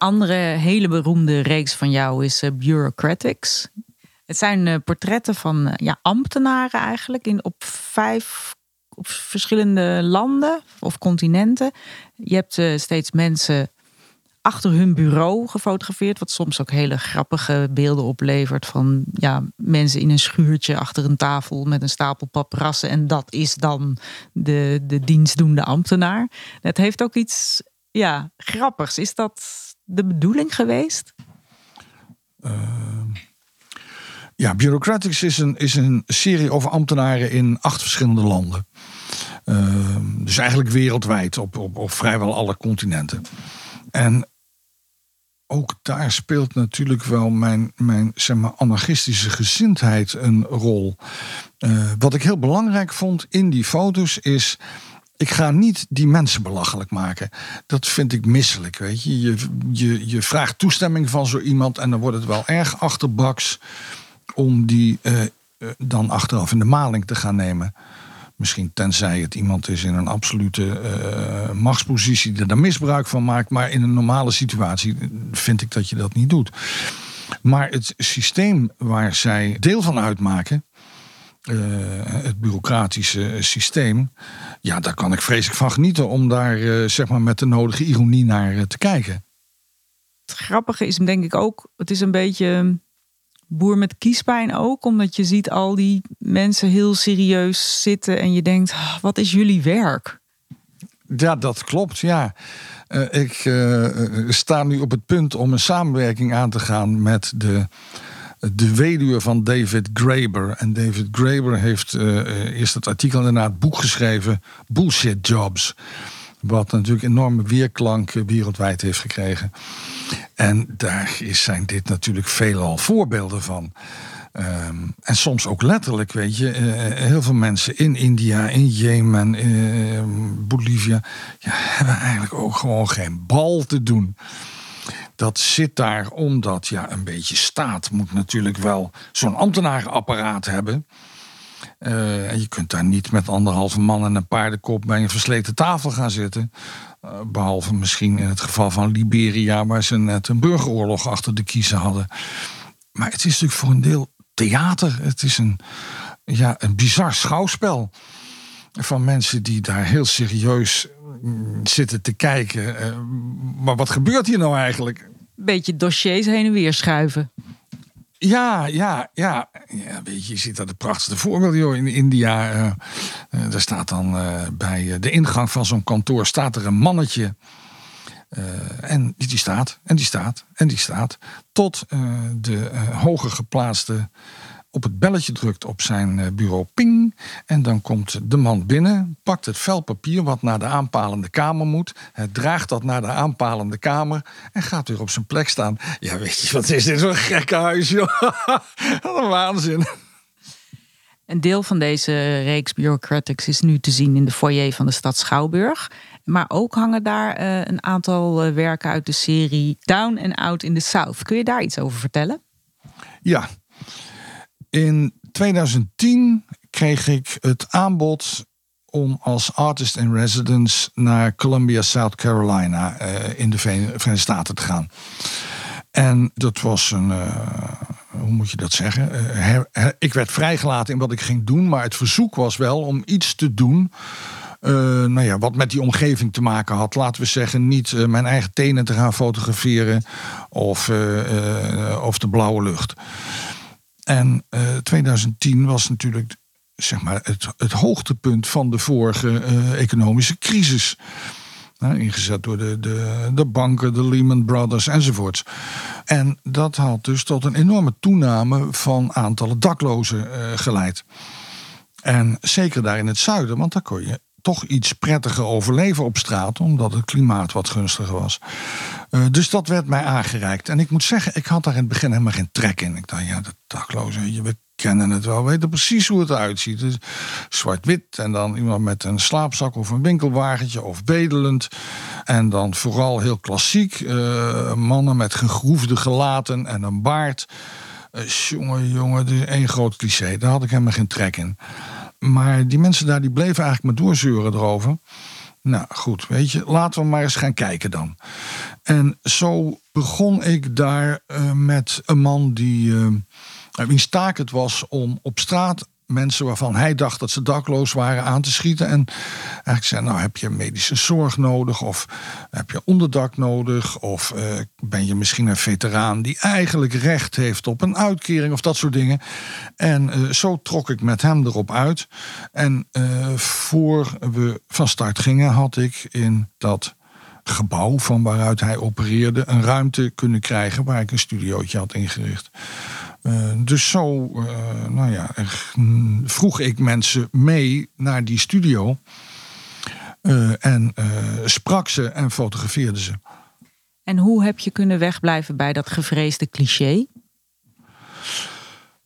Andere 0.00 0.34
hele 0.34 0.88
beroemde 0.88 1.40
reeks 1.40 1.74
van 1.74 1.90
jou 1.90 2.24
is 2.24 2.42
uh, 2.42 2.50
Bureaucratics. 2.52 3.68
Het 4.26 4.36
zijn 4.36 4.66
uh, 4.66 4.74
portretten 4.84 5.34
van 5.34 5.66
uh, 5.66 5.72
ja, 5.76 5.98
ambtenaren 6.02 6.80
eigenlijk 6.80 7.26
in, 7.26 7.44
op 7.44 7.64
vijf 7.64 8.54
op 8.88 9.06
verschillende 9.06 10.00
landen 10.02 10.60
of 10.78 10.98
continenten. 10.98 11.70
Je 12.14 12.34
hebt 12.34 12.80
steeds 12.82 13.10
mensen 13.10 13.70
achter 14.42 14.70
hun 14.70 14.94
bureau 14.94 15.48
gefotografeerd, 15.48 16.18
wat 16.18 16.30
soms 16.30 16.60
ook 16.60 16.70
hele 16.70 16.98
grappige 16.98 17.68
beelden 17.70 18.04
oplevert 18.04 18.66
van 18.66 19.04
ja, 19.12 19.42
mensen 19.56 20.00
in 20.00 20.10
een 20.10 20.18
schuurtje 20.18 20.76
achter 20.76 21.04
een 21.04 21.16
tafel 21.16 21.64
met 21.64 21.82
een 21.82 21.88
stapel 21.88 22.26
paprassen 22.26 22.88
en 22.90 23.06
dat 23.06 23.32
is 23.32 23.54
dan 23.54 23.96
de, 24.32 24.80
de 24.82 25.00
dienstdoende 25.00 25.64
ambtenaar. 25.64 26.30
Het 26.60 26.76
heeft 26.76 27.02
ook 27.02 27.14
iets 27.14 27.62
ja, 27.90 28.30
grappigs. 28.36 28.98
Is 28.98 29.14
dat 29.14 29.42
de 29.90 30.04
bedoeling 30.04 30.54
geweest? 30.54 31.14
Uh, 32.40 32.52
ja, 34.36 34.54
Bureaucratics 34.54 35.22
is 35.22 35.38
een, 35.38 35.56
is 35.56 35.74
een 35.74 36.02
serie 36.06 36.52
over 36.52 36.70
ambtenaren 36.70 37.30
in 37.30 37.58
acht 37.60 37.80
verschillende 37.80 38.22
landen. 38.22 38.66
Uh, 39.44 39.96
dus 40.24 40.38
eigenlijk 40.38 40.68
wereldwijd, 40.68 41.38
op, 41.38 41.56
op, 41.56 41.76
op 41.76 41.90
vrijwel 41.90 42.34
alle 42.34 42.56
continenten. 42.56 43.22
En 43.90 44.28
ook 45.46 45.74
daar 45.82 46.12
speelt 46.12 46.54
natuurlijk 46.54 47.04
wel 47.04 47.30
mijn, 47.30 47.72
mijn 47.76 48.12
zeg 48.14 48.36
maar, 48.36 48.54
anarchistische 48.56 49.30
gezindheid 49.30 50.12
een 50.12 50.44
rol. 50.44 50.96
Uh, 51.58 51.92
wat 51.98 52.14
ik 52.14 52.22
heel 52.22 52.38
belangrijk 52.38 52.92
vond 52.92 53.26
in 53.28 53.50
die 53.50 53.64
foto's 53.64 54.18
is 54.18 54.58
ik 55.20 55.30
ga 55.30 55.50
niet 55.50 55.86
die 55.88 56.06
mensen 56.06 56.42
belachelijk 56.42 56.90
maken. 56.90 57.28
Dat 57.66 57.86
vind 57.86 58.12
ik 58.12 58.26
misselijk, 58.26 58.78
weet 58.78 59.02
je. 59.02 59.20
Je, 59.20 59.36
je, 59.72 60.08
je 60.08 60.22
vraagt 60.22 60.58
toestemming 60.58 61.10
van 61.10 61.26
zo 61.26 61.38
iemand 61.38 61.78
en 61.78 61.90
dan 61.90 62.00
wordt 62.00 62.16
het 62.16 62.26
wel 62.26 62.46
erg 62.46 62.80
achterbaks 62.80 63.58
om 64.34 64.66
die 64.66 64.98
uh, 65.02 65.20
dan 65.78 66.10
achteraf 66.10 66.52
in 66.52 66.58
de 66.58 66.64
maling 66.64 67.06
te 67.06 67.14
gaan 67.14 67.36
nemen. 67.36 67.74
Misschien 68.36 68.70
tenzij 68.74 69.20
het 69.20 69.34
iemand 69.34 69.68
is 69.68 69.84
in 69.84 69.94
een 69.94 70.08
absolute 70.08 70.64
uh, 70.64 71.50
machtspositie 71.50 72.32
die 72.32 72.46
daar 72.46 72.58
misbruik 72.58 73.06
van 73.06 73.24
maakt. 73.24 73.50
Maar 73.50 73.70
in 73.70 73.82
een 73.82 73.94
normale 73.94 74.30
situatie 74.30 74.96
vind 75.32 75.62
ik 75.62 75.70
dat 75.70 75.88
je 75.88 75.96
dat 75.96 76.14
niet 76.14 76.30
doet. 76.30 76.50
Maar 77.42 77.68
het 77.68 77.94
systeem 77.96 78.70
waar 78.78 79.14
zij 79.14 79.56
deel 79.58 79.82
van 79.82 79.98
uitmaken, 79.98 80.64
uh, 81.48 81.58
het 82.04 82.40
bureaucratische 82.40 83.36
systeem. 83.38 84.12
Ja, 84.60 84.80
daar 84.80 84.94
kan 84.94 85.12
ik 85.12 85.22
vreselijk 85.22 85.58
van 85.58 85.72
genieten 85.72 86.08
om 86.08 86.28
daar 86.28 86.58
uh, 86.58 86.88
zeg 86.88 87.08
maar 87.08 87.20
met 87.20 87.38
de 87.38 87.46
nodige 87.46 87.84
ironie 87.84 88.24
naar 88.24 88.54
uh, 88.54 88.62
te 88.62 88.78
kijken. 88.78 89.24
Het 90.24 90.36
grappige 90.36 90.86
is 90.86 90.96
denk 90.96 91.24
ik 91.24 91.34
ook, 91.34 91.70
het 91.76 91.90
is 91.90 92.00
een 92.00 92.10
beetje 92.10 92.78
boer 93.46 93.78
met 93.78 93.94
kiespijn 93.98 94.54
ook, 94.54 94.84
omdat 94.84 95.16
je 95.16 95.24
ziet 95.24 95.50
al 95.50 95.74
die 95.74 96.02
mensen 96.18 96.68
heel 96.68 96.94
serieus 96.94 97.82
zitten 97.82 98.20
en 98.20 98.32
je 98.32 98.42
denkt, 98.42 98.72
ah, 98.72 98.98
wat 99.00 99.18
is 99.18 99.32
jullie 99.32 99.62
werk? 99.62 100.20
Ja, 101.16 101.36
dat 101.36 101.64
klopt, 101.64 101.98
ja. 101.98 102.34
ik 103.10 103.50
sta 104.28 104.62
nu 104.62 104.80
op 104.80 104.90
het 104.90 105.06
punt 105.06 105.34
om 105.34 105.52
een 105.52 105.58
samenwerking 105.58 106.34
aan 106.34 106.50
te 106.50 106.58
gaan 106.58 107.02
met 107.02 107.32
de 107.36 107.66
de 108.40 108.74
weduwe 108.74 109.20
van 109.20 109.44
David 109.44 109.88
Graeber. 109.92 110.50
En 110.58 110.72
David 110.72 111.08
Graeber 111.10 111.58
heeft 111.58 111.94
uh, 111.94 112.58
eerst 112.58 112.74
het 112.74 112.86
artikel 112.86 113.18
en 113.18 113.24
daarna 113.24 113.42
het 113.42 113.58
boek 113.58 113.76
geschreven, 113.76 114.42
Bullshit 114.66 115.26
Jobs. 115.26 115.74
Wat 116.40 116.72
natuurlijk 116.72 117.04
enorme 117.04 117.42
weerklank 117.42 118.12
wereldwijd 118.12 118.80
heeft 118.80 118.98
gekregen. 118.98 119.52
En 120.34 120.66
daar 120.76 121.18
zijn 121.30 121.66
dit 121.66 121.88
natuurlijk 121.88 122.26
veelal 122.26 122.76
voorbeelden 122.76 123.42
van. 123.42 123.72
Um, 124.32 124.94
en 125.02 125.16
soms 125.16 125.46
ook 125.46 125.62
letterlijk, 125.62 126.12
weet 126.12 126.36
je. 126.36 126.46
Heel 126.94 127.22
veel 127.22 127.34
mensen 127.34 127.76
in 127.78 127.96
India, 127.96 128.48
in 128.48 128.66
Jemen, 128.66 129.34
uh, 129.46 130.02
Bolivia... 130.38 131.02
Ja, 131.38 131.50
hebben 131.52 131.96
eigenlijk 131.96 132.34
ook 132.34 132.56
gewoon 132.56 132.88
geen 132.88 133.26
bal 133.26 133.64
te 133.66 133.82
doen 133.82 134.16
dat 135.20 135.38
zit 135.38 135.76
daar 135.76 136.10
omdat 136.10 136.66
ja, 136.66 136.90
een 136.90 137.04
beetje 137.04 137.36
staat 137.36 137.90
moet 137.90 138.12
natuurlijk 138.12 138.56
wel 138.56 138.90
zo'n 139.12 139.34
ambtenarenapparaat 139.34 140.44
hebben. 140.44 140.86
En 141.78 142.40
je 142.40 142.48
kunt 142.48 142.70
daar 142.70 142.84
niet 142.84 143.12
met 143.12 143.28
anderhalve 143.28 143.80
man 143.80 144.04
en 144.04 144.14
een 144.14 144.26
paardenkop 144.26 144.84
bij 144.86 145.02
een 145.02 145.08
versleten 145.08 145.54
tafel 145.54 145.90
gaan 145.90 146.10
zitten. 146.10 146.52
Uh, 147.04 147.20
behalve 147.26 147.74
misschien 147.74 148.18
in 148.18 148.28
het 148.28 148.40
geval 148.40 148.70
van 148.70 148.90
Liberia, 148.90 149.66
waar 149.66 149.84
ze 149.84 149.98
net 149.98 150.28
een 150.28 150.40
burgeroorlog 150.40 151.06
achter 151.08 151.34
de 151.34 151.42
kiezen 151.42 151.78
hadden. 151.78 152.06
Maar 152.92 153.10
het 153.10 153.24
is 153.24 153.40
natuurlijk 153.40 153.52
voor 153.52 153.70
een 153.70 153.80
deel 153.80 154.12
theater. 154.34 154.98
Het 155.02 155.22
is 155.22 155.38
een, 155.38 155.58
ja, 156.24 156.54
een 156.58 156.76
bizar 156.76 157.14
schouwspel. 157.14 157.90
Van 158.72 159.04
mensen 159.04 159.42
die 159.42 159.60
daar 159.60 159.84
heel 159.84 160.04
serieus 160.04 160.88
zitten 161.62 162.02
te 162.02 162.12
kijken. 162.12 162.62
Uh, 162.62 162.96
maar 163.64 163.76
wat 163.76 163.90
gebeurt 163.90 164.26
hier 164.26 164.38
nou 164.38 164.56
eigenlijk? 164.56 165.10
beetje 165.44 165.76
dossiers 165.76 166.26
heen 166.26 166.46
en 166.46 166.52
weer 166.52 166.74
schuiven. 166.74 167.32
Ja, 168.18 168.66
ja, 168.66 169.10
ja. 169.14 169.50
ja 169.68 170.00
weet 170.04 170.26
je, 170.26 170.32
je 170.32 170.38
ziet 170.38 170.56
dat 170.56 170.68
de 170.68 170.74
prachtigste 170.74 171.16
voorbeeld 171.16 171.54
joh, 171.54 171.76
in 171.76 171.86
India. 171.86 172.54
Uh, 172.54 172.72
uh, 173.30 173.54
er 173.54 173.60
staat 173.60 173.88
dan 173.88 174.14
uh, 174.14 174.42
bij 174.52 174.98
de 174.98 175.10
ingang 175.10 175.50
van 175.50 175.66
zo'n 175.66 175.84
kantoor 175.84 176.26
staat 176.26 176.56
er 176.56 176.66
een 176.66 176.78
mannetje. 176.78 177.34
en 178.80 179.14
die 179.16 179.38
staat, 179.38 179.80
en 179.84 179.96
die 179.96 180.04
staat, 180.04 180.44
en 180.54 180.68
die 180.68 180.78
staat. 180.78 181.18
Tot 181.52 181.86
de 182.36 182.70
hoger 182.92 183.30
geplaatste 183.30 184.08
op 184.70 184.82
het 184.82 184.98
belletje 184.98 185.32
drukt 185.32 185.64
op 185.64 185.82
zijn 185.82 186.18
eh, 186.18 186.26
bureau, 186.32 186.66
ping. 186.74 187.14
En 187.46 187.62
dan 187.62 187.80
komt 187.80 188.30
de 188.30 188.36
man 188.36 188.66
binnen, 188.66 189.18
pakt 189.22 189.46
het 189.46 189.58
vel 189.58 189.80
papier 189.80 190.22
wat 190.22 190.42
naar 190.42 190.58
de 190.58 190.64
aanpalende 190.64 191.28
kamer 191.28 191.66
moet. 191.66 191.94
Draagt 192.32 192.68
dat 192.68 192.82
naar 192.82 193.00
de 193.00 193.06
aanpalende 193.06 193.78
kamer 193.78 194.24
en 194.52 194.62
gaat 194.62 194.88
weer 194.88 195.00
op 195.00 195.10
zijn 195.10 195.26
plek 195.26 195.48
staan. 195.48 195.76
Ja, 195.98 196.18
weet 196.18 196.38
je, 196.38 196.52
wat 196.52 196.68
is 196.68 196.84
dit 196.84 197.00
zo'n 197.00 197.14
gekke 197.14 197.54
huis, 197.54 197.88
joh. 197.88 198.20
wat 199.02 199.22
een 199.22 199.28
waanzin. 199.28 199.86
Een 201.30 201.40
deel 201.40 201.62
van 201.62 201.78
deze 201.78 202.42
reeks 202.42 202.72
Bureaucratics 202.72 203.48
is 203.48 203.60
nu 203.60 203.78
te 203.78 203.90
zien 203.90 204.16
in 204.16 204.24
de 204.24 204.30
foyer 204.30 204.72
van 204.72 204.86
de 204.86 204.92
stad 204.92 205.16
Schouwburg. 205.16 205.90
Maar 206.24 206.44
ook 206.48 206.74
hangen 206.74 207.02
daar 207.02 207.36
eh, 207.36 207.64
een 207.64 207.84
aantal 207.84 208.44
eh, 208.44 208.52
werken 208.52 208.90
uit 208.90 209.06
de 209.06 209.12
serie 209.12 209.76
Down 209.80 210.18
and 210.18 210.34
Out 210.34 210.62
in 210.62 210.74
the 210.74 210.80
South. 210.80 211.22
Kun 211.22 211.36
je 211.36 211.44
daar 211.44 211.62
iets 211.62 211.78
over 211.78 211.98
vertellen? 211.98 212.42
Ja. 213.22 213.48
In 214.70 215.20
2010 215.32 216.44
kreeg 216.70 217.08
ik 217.08 217.36
het 217.40 217.66
aanbod 217.68 218.44
om 218.84 219.18
als 219.22 219.54
artist 219.54 219.96
in 219.96 220.14
residence 220.14 220.90
naar 220.94 221.34
Columbia, 221.34 221.82
South 221.82 222.14
Carolina 222.14 223.02
uh, 223.02 223.38
in 223.38 223.50
de 223.50 223.58
Verenigde 223.58 224.16
Staten 224.16 224.54
te 224.54 224.62
gaan. 224.62 224.88
En 225.90 226.30
dat 226.34 226.60
was 226.60 226.90
een, 226.90 227.12
hoe 228.10 228.30
moet 228.30 228.50
je 228.50 228.56
dat 228.56 228.72
zeggen? 228.72 229.10
ik 229.98 230.14
werd 230.14 230.32
vrijgelaten 230.32 230.94
in 230.94 231.00
wat 231.00 231.12
ik 231.12 231.20
ging 231.20 231.46
doen, 231.46 231.68
maar 231.68 231.82
het 231.82 231.96
verzoek 231.96 232.34
was 232.34 232.56
wel 232.56 232.80
om 232.80 233.02
iets 233.04 233.34
te 233.34 233.54
doen 233.54 233.92
nou 235.06 235.22
ja, 235.22 235.38
wat 235.38 235.54
met 235.54 235.70
die 235.70 235.80
omgeving 235.80 236.32
te 236.32 236.42
maken 236.42 236.76
had. 236.76 236.94
Laten 236.94 237.22
we 237.22 237.28
zeggen, 237.28 237.68
niet 237.68 238.06
mijn 238.06 238.26
eigen 238.26 238.52
tenen 238.52 238.84
te 238.84 238.92
gaan 238.92 239.14
fotograferen 239.14 240.04
of, 240.48 240.90
of 242.02 242.18
de 242.18 242.28
blauwe 242.28 242.62
lucht. 242.62 242.94
En 244.10 244.44
2010 244.82 245.66
was 245.66 245.88
natuurlijk 245.88 246.36
zeg 246.74 247.02
maar, 247.02 247.20
het, 247.22 247.48
het 247.56 247.72
hoogtepunt 247.72 248.48
van 248.48 248.70
de 248.70 248.78
vorige 248.78 249.38
economische 249.76 250.38
crisis. 250.38 250.98
ingezet 251.78 252.42
door 252.42 252.58
de, 252.58 252.78
de, 252.80 253.30
de 253.34 253.46
banken, 253.46 253.94
de 253.94 254.04
Lehman 254.04 254.44
Brothers 254.44 254.86
enzovoorts. 254.86 255.42
En 256.04 256.38
dat 256.42 256.76
had 256.76 257.04
dus 257.04 257.24
tot 257.24 257.44
een 257.44 257.54
enorme 257.54 257.94
toename 258.00 258.66
van 258.70 259.14
aantallen 259.14 259.60
daklozen 259.60 260.28
geleid. 260.58 261.04
En 262.02 262.38
zeker 262.40 262.82
daar 262.82 262.98
in 262.98 263.06
het 263.06 263.18
zuiden, 263.18 263.58
want 263.58 263.72
daar 263.72 263.82
kon 263.82 264.06
je 264.06 264.20
toch 264.42 264.64
iets 264.64 264.92
prettiger 264.92 265.44
overleven 265.44 266.04
op 266.04 266.18
straat, 266.18 266.60
omdat 266.60 266.92
het 266.92 267.04
klimaat 267.04 267.52
wat 267.52 267.68
gunstiger 267.68 268.20
was. 268.20 268.38
Uh, 269.10 269.26
dus 269.30 269.50
dat 269.50 269.68
werd 269.68 269.86
mij 269.86 270.04
aangereikt. 270.04 270.68
En 270.68 270.80
ik 270.80 270.90
moet 270.90 271.02
zeggen, 271.02 271.32
ik 271.34 271.46
had 271.46 271.64
daar 271.64 271.74
in 271.74 271.78
het 271.78 271.88
begin 271.88 272.10
helemaal 272.10 272.32
geen 272.32 272.48
trek 272.52 272.80
in. 272.80 272.96
Ik 272.96 273.06
dacht, 273.06 273.26
ja, 273.26 273.40
de 273.40 273.54
daklozen, 273.66 274.42
we 274.42 274.56
kennen 274.74 275.10
het 275.10 275.24
wel, 275.24 275.44
we 275.44 275.50
weten 275.50 275.68
precies 275.68 276.08
hoe 276.08 276.20
het 276.20 276.30
eruit 276.30 276.60
ziet. 276.60 276.78
Dus 276.78 276.96
Zwart-wit 277.48 278.18
en 278.18 278.32
dan 278.32 278.56
iemand 278.56 278.84
met 278.84 279.04
een 279.04 279.18
slaapzak 279.18 279.74
of 279.74 279.90
een 279.90 280.02
winkelwagentje 280.02 280.82
of 280.82 281.04
bedelend. 281.04 281.68
En 282.24 282.48
dan 282.48 282.74
vooral 282.74 283.20
heel 283.20 283.38
klassiek, 283.38 284.00
uh, 284.00 284.74
mannen 284.74 285.16
met 285.16 285.34
gegroefde 285.34 285.96
gelaten 285.96 286.66
en 286.66 286.82
een 286.82 287.02
baard. 287.02 287.46
Uh, 288.12 288.28
jongen, 288.28 288.88
jongen, 288.88 289.28
is 289.28 289.44
één 289.44 289.68
groot 289.68 289.96
cliché. 289.96 290.36
Daar 290.36 290.50
had 290.50 290.62
ik 290.62 290.70
helemaal 290.70 290.92
geen 290.92 291.06
trek 291.06 291.36
in. 291.36 291.56
Maar 292.20 292.68
die 292.68 292.78
mensen 292.78 293.06
daar 293.06 293.20
die 293.20 293.30
bleven 293.30 293.64
eigenlijk 293.64 293.82
maar 293.82 294.06
doorzeuren 294.06 294.54
erover. 294.54 294.98
Nou 295.62 295.86
goed, 295.88 296.26
weet 296.28 296.50
je, 296.50 296.64
laten 296.66 297.02
we 297.02 297.08
maar 297.08 297.22
eens 297.22 297.36
gaan 297.36 297.54
kijken 297.54 297.90
dan. 297.90 298.16
En 298.82 299.18
zo 299.22 299.78
begon 299.92 300.44
ik 300.44 300.76
daar 300.76 301.20
uh, 301.26 301.52
met 301.52 302.02
een 302.04 302.18
man 302.18 302.54
die, 302.54 302.90
uh, 302.90 303.06
wiens 303.70 304.08
taak 304.08 304.38
het 304.38 304.50
was 304.50 304.88
om 304.88 305.18
op 305.22 305.38
straat 305.38 305.88
mensen 306.10 306.46
waarvan 306.46 306.76
hij 306.76 306.94
dacht 306.94 307.20
dat 307.20 307.30
ze 307.30 307.42
dakloos 307.42 307.92
waren 307.92 308.24
aan 308.24 308.42
te 308.42 308.52
schieten. 308.52 308.86
En 308.86 309.04
eigenlijk 309.54 309.84
zei, 309.84 310.02
nou 310.02 310.18
heb 310.18 310.36
je 310.36 310.50
medische 310.50 310.94
zorg 310.94 311.36
nodig 311.36 311.82
of 311.82 312.06
heb 312.50 312.70
je 312.70 312.82
onderdak 312.84 313.36
nodig 313.36 313.98
of 313.98 314.32
uh, 314.36 314.42
ben 314.82 315.06
je 315.06 315.14
misschien 315.14 315.46
een 315.46 315.56
veteraan 315.56 316.22
die 316.22 316.38
eigenlijk 316.40 316.92
recht 316.92 317.36
heeft 317.36 317.66
op 317.66 317.82
een 317.82 317.96
uitkering 317.96 318.52
of 318.52 318.60
dat 318.60 318.76
soort 318.76 318.92
dingen. 318.92 319.20
En 319.76 320.10
uh, 320.18 320.30
zo 320.30 320.60
trok 320.62 320.90
ik 320.90 321.00
met 321.00 321.22
hem 321.22 321.46
erop 321.46 321.72
uit. 321.72 322.08
En 322.52 322.88
uh, 322.92 323.28
voor 323.36 324.10
we 324.32 324.60
van 324.68 324.88
start 324.88 325.18
gingen 325.18 325.50
had 325.50 325.76
ik 325.76 326.06
in 326.10 326.48
dat 326.58 326.94
gebouw 327.44 327.98
van 327.98 328.22
waaruit 328.22 328.60
hij 328.60 328.76
opereerde 328.76 329.42
een 329.46 329.62
ruimte 329.62 330.12
kunnen 330.14 330.40
krijgen 330.40 330.84
waar 330.84 331.00
ik 331.00 331.10
een 331.10 331.18
studiootje 331.18 331.78
had 331.78 331.94
ingericht. 331.94 332.50
Uh, 333.22 333.52
dus 333.56 333.90
zo 333.90 334.30
uh, 334.34 334.86
nou 334.88 335.10
ja, 335.10 335.30
vroeg 336.24 336.60
ik 336.60 336.78
mensen 336.78 337.28
mee 337.30 337.90
naar 337.96 338.24
die 338.24 338.38
studio. 338.38 338.98
Uh, 340.22 340.64
en 340.64 340.94
sprak 341.44 341.88
ze 341.88 342.08
en 342.08 342.30
fotografeerde 342.30 343.00
ze. 343.00 343.12
En 344.02 344.18
hoe 344.18 344.44
heb 344.44 344.58
je 344.58 344.70
kunnen 344.70 344.98
wegblijven 344.98 345.56
bij 345.56 345.72
dat 345.72 345.90
gevreesde 345.90 346.48
cliché? 346.48 347.06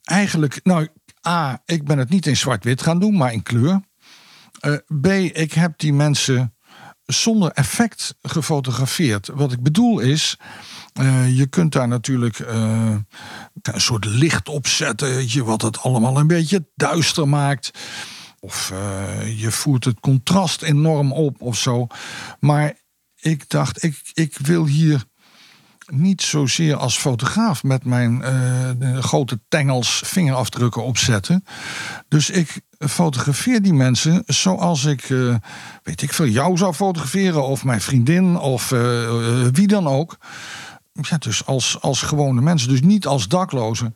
Eigenlijk, 0.03 0.59
nou, 0.63 0.87
A, 1.27 1.61
ik 1.65 1.83
ben 1.83 1.97
het 1.97 2.09
niet 2.09 2.25
in 2.25 2.37
zwart-wit 2.37 2.81
gaan 2.81 2.99
doen, 2.99 3.17
maar 3.17 3.33
in 3.33 3.43
kleur. 3.43 3.81
B, 5.01 5.07
ik 5.33 5.53
heb 5.53 5.79
die 5.79 5.93
mensen 5.93 6.55
zonder 7.05 7.51
effect 7.51 8.15
gefotografeerd. 8.21 9.27
Wat 9.27 9.51
ik 9.51 9.63
bedoel 9.63 9.99
is, 9.99 10.37
uh, 10.99 11.37
je 11.37 11.47
kunt 11.47 11.71
daar 11.71 11.87
natuurlijk 11.87 12.39
uh, 12.39 12.95
een 13.61 13.81
soort 13.81 14.05
licht 14.05 14.49
op 14.49 14.67
zetten, 14.67 15.43
wat 15.45 15.61
het 15.61 15.79
allemaal 15.79 16.17
een 16.17 16.27
beetje 16.27 16.67
duister 16.75 17.27
maakt. 17.27 17.71
Of 18.39 18.71
uh, 18.73 19.39
je 19.41 19.51
voert 19.51 19.85
het 19.85 19.99
contrast 19.99 20.61
enorm 20.61 21.11
op 21.11 21.41
of 21.41 21.57
zo. 21.57 21.87
Maar 22.39 22.73
ik 23.15 23.49
dacht, 23.49 23.83
ik, 23.83 24.01
ik 24.13 24.37
wil 24.37 24.65
hier 24.65 25.03
niet 25.85 26.21
zozeer 26.21 26.75
als 26.75 26.97
fotograaf 26.97 27.63
met 27.63 27.85
mijn 27.85 28.23
grote 29.03 29.39
tengels 29.47 30.01
vingerafdrukken 30.05 30.83
opzetten. 30.83 31.43
Dus 32.07 32.29
ik 32.29 32.61
fotografeer 32.77 33.61
die 33.61 33.73
mensen 33.73 34.23
zoals 34.25 34.85
ik, 34.85 35.09
uh, 35.09 35.35
weet 35.83 36.01
ik 36.01 36.13
veel, 36.13 36.27
jou 36.27 36.57
zou 36.57 36.73
fotograferen, 36.73 37.43
of 37.43 37.63
mijn 37.63 37.81
vriendin, 37.81 38.37
of 38.37 38.69
wie 39.51 39.67
dan 39.67 39.87
ook. 39.87 40.17
Ja, 41.01 41.17
dus 41.17 41.45
als, 41.45 41.81
als 41.81 42.01
gewone 42.01 42.41
mensen, 42.41 42.69
dus 42.69 42.81
niet 42.81 43.05
als 43.05 43.27
daklozen. 43.27 43.95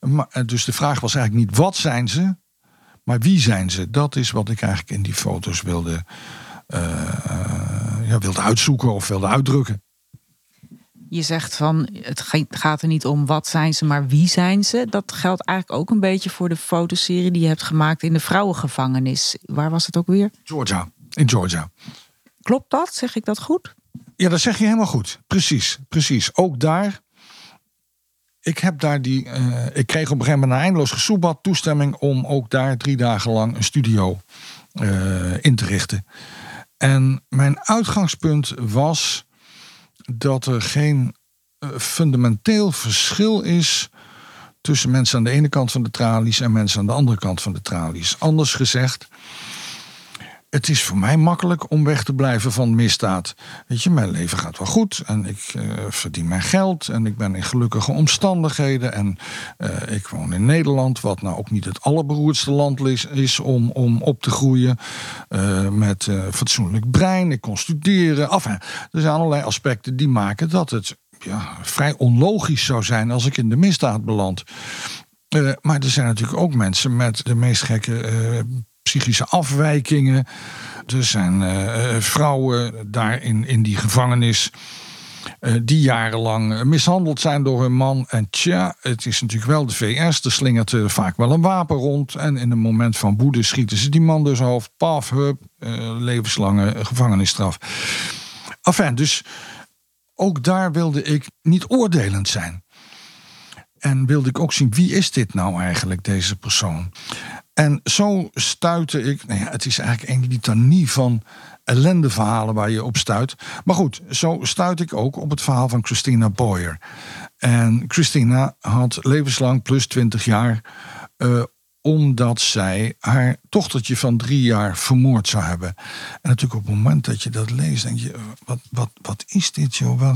Maar, 0.00 0.46
dus 0.46 0.64
de 0.64 0.72
vraag 0.72 1.00
was 1.00 1.14
eigenlijk 1.14 1.46
niet 1.46 1.58
wat 1.58 1.76
zijn 1.76 2.08
ze, 2.08 2.36
maar 3.04 3.18
wie 3.18 3.40
zijn 3.40 3.70
ze? 3.70 3.90
Dat 3.90 4.16
is 4.16 4.30
wat 4.30 4.48
ik 4.48 4.60
eigenlijk 4.60 4.92
in 4.92 5.02
die 5.02 5.14
foto's 5.14 5.62
wilde, 5.62 6.04
ja, 8.06 8.18
wilde 8.18 8.40
uitzoeken 8.40 8.94
of 8.94 9.08
wilde 9.08 9.26
uitdrukken. 9.26 9.82
Je 11.08 11.22
zegt 11.22 11.56
van 11.56 11.88
het 11.92 12.22
gaat 12.48 12.82
er 12.82 12.88
niet 12.88 13.06
om 13.06 13.26
wat 13.26 13.46
zijn 13.46 13.74
ze, 13.74 13.84
maar 13.84 14.06
wie 14.06 14.28
zijn 14.28 14.64
ze. 14.64 14.86
Dat 14.88 15.12
geldt 15.12 15.44
eigenlijk 15.44 15.80
ook 15.80 15.90
een 15.90 16.00
beetje 16.00 16.30
voor 16.30 16.48
de 16.48 16.56
fotoserie 16.56 17.30
die 17.30 17.42
je 17.42 17.48
hebt 17.48 17.62
gemaakt 17.62 18.02
in 18.02 18.12
de 18.12 18.20
vrouwengevangenis. 18.20 19.36
Waar 19.42 19.70
was 19.70 19.86
het 19.86 19.96
ook 19.96 20.06
weer? 20.06 20.30
Georgia. 20.44 20.88
In 21.12 21.28
Georgia. 21.28 21.70
Klopt 22.40 22.70
dat? 22.70 22.94
Zeg 22.94 23.16
ik 23.16 23.24
dat 23.24 23.40
goed? 23.40 23.74
Ja, 24.16 24.28
dat 24.28 24.40
zeg 24.40 24.58
je 24.58 24.64
helemaal 24.64 24.86
goed. 24.86 25.20
Precies, 25.26 25.78
precies. 25.88 26.34
Ook 26.34 26.60
daar. 26.60 27.00
Ik 28.40 28.58
heb 28.58 28.80
daar 28.80 29.02
die. 29.02 29.24
Uh, 29.26 29.66
ik 29.72 29.86
kreeg 29.86 30.10
op 30.10 30.18
een 30.18 30.24
gegeven 30.24 30.40
moment 30.40 30.52
een 30.52 30.64
eindeloos 30.64 30.90
gesoebat 30.90 31.38
toestemming 31.42 31.94
om 31.96 32.26
ook 32.26 32.50
daar 32.50 32.76
drie 32.76 32.96
dagen 32.96 33.30
lang 33.30 33.56
een 33.56 33.64
studio 33.64 34.20
uh, 34.80 35.44
in 35.44 35.54
te 35.54 35.64
richten. 35.64 36.06
En 36.76 37.24
mijn 37.28 37.60
uitgangspunt 37.60 38.52
was 38.60 39.26
dat 39.96 40.46
er 40.46 40.62
geen 40.62 41.14
uh, 41.58 41.70
fundamenteel 41.78 42.72
verschil 42.72 43.40
is 43.40 43.88
tussen 44.60 44.90
mensen 44.90 45.18
aan 45.18 45.24
de 45.24 45.30
ene 45.30 45.48
kant 45.48 45.72
van 45.72 45.82
de 45.82 45.90
tralies 45.90 46.40
en 46.40 46.52
mensen 46.52 46.80
aan 46.80 46.86
de 46.86 46.92
andere 46.92 47.18
kant 47.18 47.42
van 47.42 47.52
de 47.52 47.60
tralies. 47.60 48.16
Anders 48.18 48.54
gezegd, 48.54 49.08
het 50.56 50.68
is 50.68 50.82
voor 50.82 50.98
mij 50.98 51.16
makkelijk 51.16 51.70
om 51.70 51.84
weg 51.84 52.02
te 52.02 52.14
blijven 52.14 52.52
van 52.52 52.74
misdaad. 52.74 53.34
Weet 53.66 53.82
je, 53.82 53.90
mijn 53.90 54.10
leven 54.10 54.38
gaat 54.38 54.58
wel 54.58 54.66
goed 54.66 55.02
en 55.06 55.26
ik 55.26 55.52
uh, 55.56 55.62
verdien 55.88 56.28
mijn 56.28 56.42
geld 56.42 56.88
en 56.88 57.06
ik 57.06 57.16
ben 57.16 57.34
in 57.34 57.42
gelukkige 57.42 57.92
omstandigheden 57.92 58.92
en 58.92 59.18
uh, 59.58 59.68
ik 59.88 60.06
woon 60.06 60.32
in 60.32 60.44
Nederland, 60.44 61.00
wat 61.00 61.22
nou 61.22 61.36
ook 61.36 61.50
niet 61.50 61.64
het 61.64 61.82
allerberoerdste 61.82 62.50
land 62.50 62.80
is, 63.10 63.40
om, 63.40 63.70
om 63.70 64.02
op 64.02 64.22
te 64.22 64.30
groeien 64.30 64.78
uh, 65.28 65.68
met 65.68 66.08
fatsoenlijk 66.30 66.90
brein. 66.90 67.32
Ik 67.32 67.40
kon 67.40 67.56
studeren. 67.56 68.30
Enfin, 68.30 68.58
er 68.90 69.00
zijn 69.00 69.14
allerlei 69.14 69.42
aspecten 69.42 69.96
die 69.96 70.08
maken 70.08 70.50
dat 70.50 70.70
het 70.70 70.96
ja, 71.18 71.56
vrij 71.62 71.94
onlogisch 71.96 72.64
zou 72.64 72.82
zijn 72.82 73.10
als 73.10 73.26
ik 73.26 73.36
in 73.36 73.48
de 73.48 73.56
misdaad 73.56 74.04
beland. 74.04 74.42
maar 75.60 75.78
er 75.78 75.90
zijn 75.90 76.06
natuurlijk 76.06 76.38
ook 76.38 76.54
mensen 76.54 76.96
met 76.96 77.24
de 77.24 77.34
meest 77.34 77.62
gekke 77.62 78.44
psychische 78.86 79.24
afwijkingen. 79.24 80.26
Er 80.86 81.04
zijn 81.04 81.40
uh, 81.40 81.96
vrouwen 81.98 82.90
daar 82.90 83.22
in, 83.22 83.46
in 83.46 83.62
die 83.62 83.76
gevangenis. 83.76 84.50
Uh, 85.40 85.54
die 85.62 85.80
jarenlang 85.80 86.64
mishandeld 86.64 87.20
zijn 87.20 87.42
door 87.42 87.62
hun 87.62 87.74
man. 87.74 88.06
En 88.08 88.30
tja, 88.30 88.76
het 88.80 89.06
is 89.06 89.20
natuurlijk 89.20 89.50
wel 89.50 89.66
de 89.66 89.74
VS. 89.74 90.24
Er 90.24 90.32
slingert 90.32 90.72
uh, 90.72 90.88
vaak 90.88 91.16
wel 91.16 91.32
een 91.32 91.40
wapen 91.40 91.76
rond. 91.76 92.14
En 92.14 92.36
in 92.36 92.50
een 92.50 92.58
moment 92.58 92.96
van 92.96 93.16
woede 93.16 93.42
schieten 93.42 93.76
ze 93.76 93.88
die 93.88 94.00
man 94.00 94.24
dus 94.24 94.38
hoofd. 94.38 94.70
Paf, 94.76 95.10
hup, 95.10 95.42
levenslange 95.98 96.74
gevangenisstraf. 96.84 97.58
Enfin, 98.62 98.94
dus 98.94 99.24
ook 100.14 100.42
daar 100.42 100.72
wilde 100.72 101.02
ik 101.02 101.30
niet 101.42 101.64
oordelend 101.68 102.28
zijn. 102.28 102.64
En 103.78 104.06
wilde 104.06 104.28
ik 104.28 104.38
ook 104.38 104.52
zien, 104.52 104.70
wie 104.70 104.92
is 104.92 105.10
dit 105.10 105.34
nou 105.34 105.60
eigenlijk, 105.60 106.04
deze 106.04 106.36
persoon? 106.36 106.92
En 107.58 107.80
zo 107.84 108.30
stuitte 108.32 109.02
ik, 109.02 109.26
nou 109.26 109.40
ja, 109.40 109.50
het 109.50 109.66
is 109.66 109.78
eigenlijk 109.78 110.10
een 110.10 110.28
litanie 110.28 110.90
van 110.90 111.22
ellendeverhalen 111.64 112.54
waar 112.54 112.70
je 112.70 112.84
op 112.84 112.96
stuit. 112.96 113.34
Maar 113.64 113.74
goed, 113.74 114.00
zo 114.10 114.38
stuit 114.42 114.80
ik 114.80 114.92
ook 114.92 115.16
op 115.16 115.30
het 115.30 115.40
verhaal 115.40 115.68
van 115.68 115.84
Christina 115.84 116.30
Boyer. 116.30 116.78
En 117.36 117.84
Christina 117.88 118.56
had 118.60 118.98
levenslang 119.04 119.62
plus 119.62 119.86
20 119.86 120.24
jaar, 120.24 120.60
uh, 121.18 121.42
omdat 121.80 122.40
zij 122.40 122.94
haar 122.98 123.36
dochtertje 123.48 123.96
van 123.96 124.16
drie 124.16 124.42
jaar 124.42 124.76
vermoord 124.76 125.28
zou 125.28 125.44
hebben. 125.44 125.74
En 126.12 126.28
natuurlijk 126.28 126.60
op 126.60 126.66
het 126.66 126.76
moment 126.76 127.04
dat 127.04 127.22
je 127.22 127.30
dat 127.30 127.50
leest, 127.50 127.82
denk 127.82 127.98
je: 127.98 128.14
wat, 128.44 128.58
wat, 128.70 128.90
wat 129.02 129.24
is 129.26 129.52
dit, 129.52 129.76
joh? 129.76 130.10